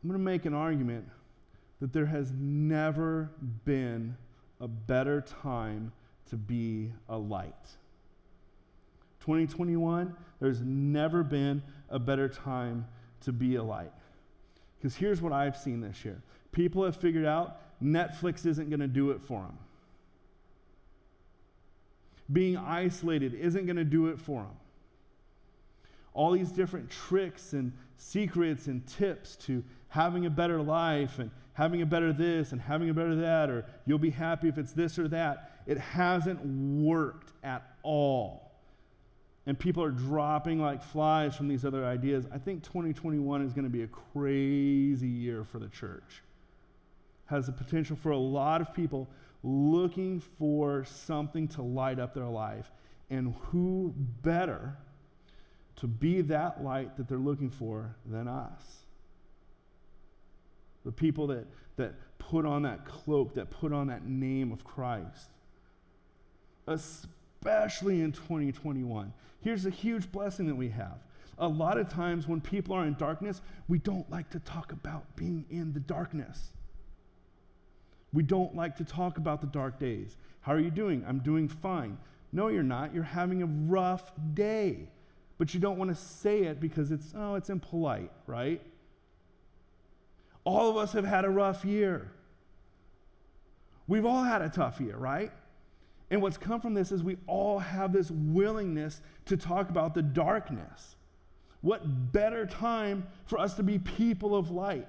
I'm 0.02 0.08
going 0.08 0.18
to 0.18 0.24
make 0.24 0.44
an 0.44 0.54
argument 0.54 1.08
that 1.80 1.92
there 1.92 2.06
has 2.06 2.32
never 2.38 3.30
been 3.64 4.16
a 4.60 4.68
better 4.68 5.20
time 5.20 5.92
to 6.30 6.36
be 6.36 6.92
a 7.08 7.16
light. 7.16 7.54
2021, 9.20 10.14
there's 10.40 10.60
never 10.60 11.22
been 11.22 11.62
a 11.90 11.98
better 11.98 12.28
time 12.28 12.86
to 13.22 13.32
be 13.32 13.56
a 13.56 13.62
light. 13.62 13.92
Because 14.78 14.96
here's 14.96 15.20
what 15.20 15.32
I've 15.32 15.56
seen 15.56 15.80
this 15.80 16.04
year 16.04 16.22
people 16.52 16.84
have 16.84 16.96
figured 16.96 17.24
out 17.24 17.60
Netflix 17.82 18.46
isn't 18.46 18.70
going 18.70 18.80
to 18.80 18.88
do 18.88 19.10
it 19.10 19.20
for 19.22 19.42
them. 19.42 19.58
Being 22.32 22.56
isolated 22.56 23.34
isn't 23.34 23.66
going 23.66 23.76
to 23.76 23.84
do 23.84 24.08
it 24.08 24.18
for 24.20 24.42
them. 24.42 24.56
All 26.12 26.32
these 26.32 26.50
different 26.50 26.90
tricks 26.90 27.52
and 27.52 27.72
secrets 27.96 28.66
and 28.66 28.86
tips 28.86 29.36
to 29.36 29.64
having 29.88 30.26
a 30.26 30.30
better 30.30 30.60
life 30.60 31.18
and 31.18 31.30
having 31.54 31.82
a 31.82 31.86
better 31.86 32.12
this 32.12 32.52
and 32.52 32.60
having 32.60 32.90
a 32.90 32.94
better 32.94 33.16
that, 33.16 33.50
or 33.50 33.64
you'll 33.86 33.98
be 33.98 34.10
happy 34.10 34.48
if 34.48 34.58
it's 34.58 34.72
this 34.72 34.98
or 34.98 35.08
that, 35.08 35.62
it 35.66 35.78
hasn't 35.78 36.44
worked 36.44 37.32
at 37.42 37.76
all. 37.82 38.47
And 39.48 39.58
people 39.58 39.82
are 39.82 39.90
dropping 39.90 40.60
like 40.60 40.84
flies 40.84 41.34
from 41.34 41.48
these 41.48 41.64
other 41.64 41.84
ideas. 41.84 42.26
I 42.32 42.38
think 42.38 42.62
2021 42.62 43.42
is 43.42 43.52
going 43.52 43.64
to 43.64 43.70
be 43.70 43.82
a 43.82 43.88
crazy 43.88 45.08
year 45.08 45.42
for 45.42 45.58
the 45.58 45.68
church 45.68 46.22
has 47.28 47.46
the 47.46 47.52
potential 47.52 47.96
for 47.96 48.10
a 48.10 48.18
lot 48.18 48.60
of 48.60 48.74
people 48.74 49.06
looking 49.42 50.20
for 50.38 50.84
something 50.84 51.46
to 51.46 51.62
light 51.62 51.98
up 51.98 52.14
their 52.14 52.26
life. 52.26 52.70
And 53.10 53.34
who 53.50 53.94
better 54.22 54.76
to 55.76 55.86
be 55.86 56.22
that 56.22 56.64
light 56.64 56.96
that 56.96 57.06
they're 57.06 57.18
looking 57.18 57.50
for 57.50 57.94
than 58.06 58.28
us? 58.28 58.84
The 60.84 60.92
people 60.92 61.26
that, 61.28 61.46
that 61.76 61.94
put 62.18 62.46
on 62.46 62.62
that 62.62 62.86
cloak, 62.86 63.34
that 63.34 63.50
put 63.50 63.72
on 63.72 63.88
that 63.88 64.06
name 64.06 64.50
of 64.50 64.64
Christ. 64.64 65.28
Especially 66.66 68.00
in 68.00 68.12
2021. 68.12 69.12
Here's 69.40 69.66
a 69.66 69.70
huge 69.70 70.10
blessing 70.10 70.46
that 70.46 70.54
we 70.54 70.68
have. 70.70 70.98
A 71.38 71.46
lot 71.46 71.78
of 71.78 71.88
times 71.88 72.26
when 72.26 72.40
people 72.40 72.74
are 72.74 72.84
in 72.84 72.94
darkness, 72.94 73.40
we 73.68 73.78
don't 73.78 74.10
like 74.10 74.28
to 74.30 74.40
talk 74.40 74.72
about 74.72 75.04
being 75.14 75.44
in 75.50 75.72
the 75.72 75.80
darkness. 75.80 76.50
We 78.12 78.22
don't 78.22 78.56
like 78.56 78.76
to 78.76 78.84
talk 78.84 79.18
about 79.18 79.40
the 79.40 79.46
dark 79.46 79.78
days. 79.78 80.16
How 80.40 80.52
are 80.52 80.60
you 80.60 80.70
doing? 80.70 81.04
I'm 81.06 81.20
doing 81.20 81.46
fine. 81.46 81.98
No, 82.32 82.48
you're 82.48 82.62
not. 82.62 82.94
You're 82.94 83.04
having 83.04 83.42
a 83.42 83.46
rough 83.46 84.10
day. 84.34 84.88
But 85.36 85.54
you 85.54 85.60
don't 85.60 85.78
want 85.78 85.90
to 85.90 85.96
say 85.96 86.42
it 86.44 86.60
because 86.60 86.90
it's, 86.90 87.12
oh, 87.16 87.36
it's 87.36 87.50
impolite, 87.50 88.10
right? 88.26 88.60
All 90.44 90.68
of 90.68 90.76
us 90.76 90.92
have 90.92 91.04
had 91.04 91.24
a 91.24 91.30
rough 91.30 91.64
year. 91.64 92.10
We've 93.86 94.04
all 94.04 94.24
had 94.24 94.42
a 94.42 94.48
tough 94.48 94.80
year, 94.80 94.96
right? 94.96 95.30
And 96.10 96.22
what's 96.22 96.38
come 96.38 96.60
from 96.60 96.74
this 96.74 96.90
is 96.90 97.02
we 97.02 97.18
all 97.26 97.58
have 97.58 97.92
this 97.92 98.10
willingness 98.10 99.02
to 99.26 99.36
talk 99.36 99.68
about 99.68 99.94
the 99.94 100.02
darkness. 100.02 100.96
What 101.60 102.12
better 102.12 102.46
time 102.46 103.06
for 103.26 103.38
us 103.38 103.54
to 103.54 103.62
be 103.62 103.78
people 103.78 104.34
of 104.34 104.50
light? 104.50 104.88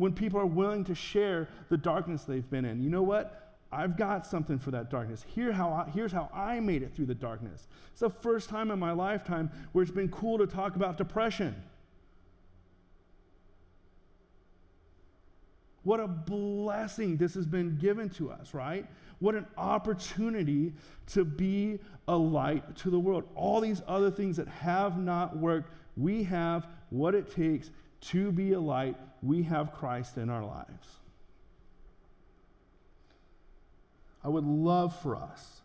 when 0.00 0.14
people 0.14 0.40
are 0.40 0.46
willing 0.46 0.82
to 0.82 0.94
share 0.94 1.46
the 1.68 1.76
darkness 1.76 2.22
they've 2.22 2.48
been 2.48 2.64
in. 2.64 2.82
You 2.82 2.88
know 2.88 3.02
what? 3.02 3.58
I've 3.70 3.98
got 3.98 4.26
something 4.26 4.58
for 4.58 4.70
that 4.70 4.90
darkness. 4.90 5.24
Here 5.28 5.52
how 5.52 5.70
I, 5.70 5.90
here's 5.90 6.10
how 6.10 6.30
I 6.34 6.58
made 6.58 6.82
it 6.82 6.94
through 6.96 7.06
the 7.06 7.14
darkness. 7.14 7.68
It's 7.92 8.00
the 8.00 8.08
first 8.08 8.48
time 8.48 8.70
in 8.70 8.78
my 8.78 8.92
lifetime 8.92 9.50
where 9.72 9.82
it's 9.82 9.92
been 9.92 10.08
cool 10.08 10.38
to 10.38 10.46
talk 10.46 10.74
about 10.74 10.96
depression. 10.96 11.54
What 15.82 16.00
a 16.00 16.08
blessing 16.08 17.18
this 17.18 17.34
has 17.34 17.46
been 17.46 17.76
given 17.76 18.08
to 18.10 18.30
us, 18.30 18.54
right? 18.54 18.86
What 19.20 19.34
an 19.34 19.46
opportunity 19.56 20.72
to 21.08 21.24
be 21.24 21.78
a 22.08 22.16
light 22.16 22.76
to 22.78 22.90
the 22.90 22.98
world. 22.98 23.24
All 23.36 23.60
these 23.60 23.82
other 23.86 24.10
things 24.10 24.36
that 24.38 24.48
have 24.48 24.98
not 24.98 25.36
worked, 25.36 25.70
we 25.96 26.24
have 26.24 26.66
what 26.88 27.14
it 27.14 27.34
takes 27.34 27.70
to 28.00 28.32
be 28.32 28.52
a 28.52 28.60
light. 28.60 28.96
We 29.22 29.42
have 29.42 29.72
Christ 29.72 30.16
in 30.16 30.30
our 30.30 30.44
lives. 30.44 30.88
I 34.24 34.28
would 34.28 34.44
love 34.44 34.98
for 35.00 35.16
us 35.16 35.60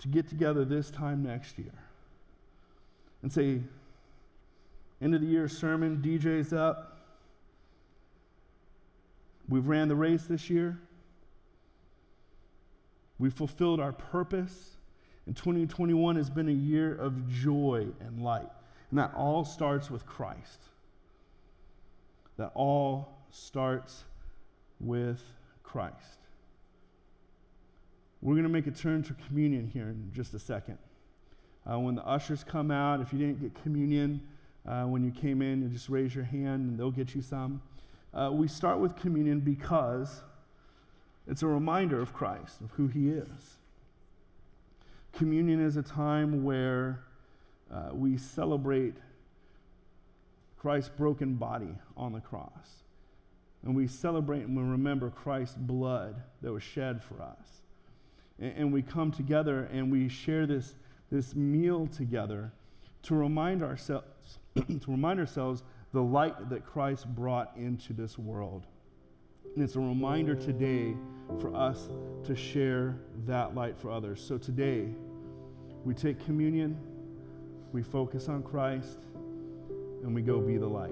to 0.00 0.08
get 0.08 0.28
together 0.28 0.64
this 0.64 0.90
time 0.90 1.22
next 1.22 1.58
year 1.58 1.72
and 3.22 3.32
say, 3.32 3.60
end 5.02 5.14
of 5.14 5.20
the 5.20 5.26
year 5.26 5.48
sermon, 5.48 6.02
DJ's 6.02 6.52
up. 6.52 6.98
We've 9.48 9.66
ran 9.66 9.88
the 9.88 9.96
race 9.96 10.24
this 10.24 10.48
year. 10.48 10.78
We've 13.20 13.34
fulfilled 13.34 13.78
our 13.80 13.92
purpose. 13.92 14.76
And 15.26 15.36
2021 15.36 16.16
has 16.16 16.30
been 16.30 16.48
a 16.48 16.52
year 16.52 16.92
of 16.94 17.28
joy 17.28 17.88
and 18.00 18.22
light. 18.22 18.48
And 18.88 18.98
that 18.98 19.12
all 19.14 19.44
starts 19.44 19.90
with 19.90 20.06
Christ. 20.06 20.62
That 22.38 22.50
all 22.54 23.18
starts 23.30 24.04
with 24.80 25.22
Christ. 25.62 25.94
We're 28.22 28.34
going 28.34 28.44
to 28.44 28.50
make 28.50 28.66
a 28.66 28.70
turn 28.70 29.02
to 29.04 29.14
communion 29.28 29.66
here 29.66 29.88
in 29.88 30.10
just 30.14 30.32
a 30.32 30.38
second. 30.38 30.78
Uh, 31.70 31.78
when 31.78 31.94
the 31.94 32.06
ushers 32.06 32.42
come 32.42 32.70
out, 32.70 33.00
if 33.00 33.12
you 33.12 33.18
didn't 33.18 33.40
get 33.40 33.62
communion 33.62 34.22
uh, 34.66 34.84
when 34.84 35.04
you 35.04 35.10
came 35.10 35.42
in, 35.42 35.62
you 35.62 35.68
just 35.68 35.90
raise 35.90 36.14
your 36.14 36.24
hand 36.24 36.70
and 36.70 36.78
they'll 36.78 36.90
get 36.90 37.14
you 37.14 37.20
some. 37.20 37.60
Uh, 38.14 38.30
we 38.32 38.48
start 38.48 38.78
with 38.78 38.96
communion 38.96 39.40
because 39.40 40.22
it's 41.30 41.42
a 41.42 41.46
reminder 41.46 42.00
of 42.00 42.12
Christ, 42.12 42.60
of 42.60 42.72
who 42.72 42.88
he 42.88 43.08
is. 43.08 43.58
Communion 45.12 45.64
is 45.64 45.76
a 45.76 45.82
time 45.82 46.44
where 46.44 47.04
uh, 47.72 47.90
we 47.92 48.16
celebrate 48.16 48.96
Christ's 50.58 50.90
broken 50.90 51.34
body 51.34 51.78
on 51.96 52.12
the 52.12 52.20
cross. 52.20 52.82
And 53.62 53.76
we 53.76 53.86
celebrate 53.86 54.42
and 54.42 54.56
we 54.56 54.62
remember 54.62 55.10
Christ's 55.10 55.56
blood 55.56 56.22
that 56.42 56.52
was 56.52 56.62
shed 56.62 57.02
for 57.02 57.22
us. 57.22 57.62
And, 58.38 58.54
and 58.56 58.72
we 58.72 58.82
come 58.82 59.12
together 59.12 59.68
and 59.72 59.92
we 59.92 60.08
share 60.08 60.46
this, 60.46 60.74
this 61.12 61.34
meal 61.34 61.86
together 61.86 62.52
to 63.04 63.14
remind 63.14 63.62
ourselves 63.62 64.38
to 64.56 64.80
remind 64.88 65.20
ourselves 65.20 65.62
the 65.92 66.02
light 66.02 66.50
that 66.50 66.66
Christ 66.66 67.06
brought 67.14 67.56
into 67.56 67.92
this 67.92 68.18
world. 68.18 68.66
And 69.54 69.64
it's 69.64 69.76
a 69.76 69.80
reminder 69.80 70.34
today 70.34 70.94
for 71.40 71.54
us 71.54 71.88
to 72.24 72.34
share 72.36 72.96
that 73.26 73.54
light 73.54 73.78
for 73.78 73.90
others. 73.90 74.20
So 74.20 74.38
today, 74.38 74.88
we 75.84 75.94
take 75.94 76.24
communion, 76.24 76.78
we 77.72 77.82
focus 77.82 78.28
on 78.28 78.42
Christ, 78.42 78.98
and 80.02 80.14
we 80.14 80.22
go 80.22 80.40
be 80.40 80.56
the 80.56 80.66
light. 80.66 80.90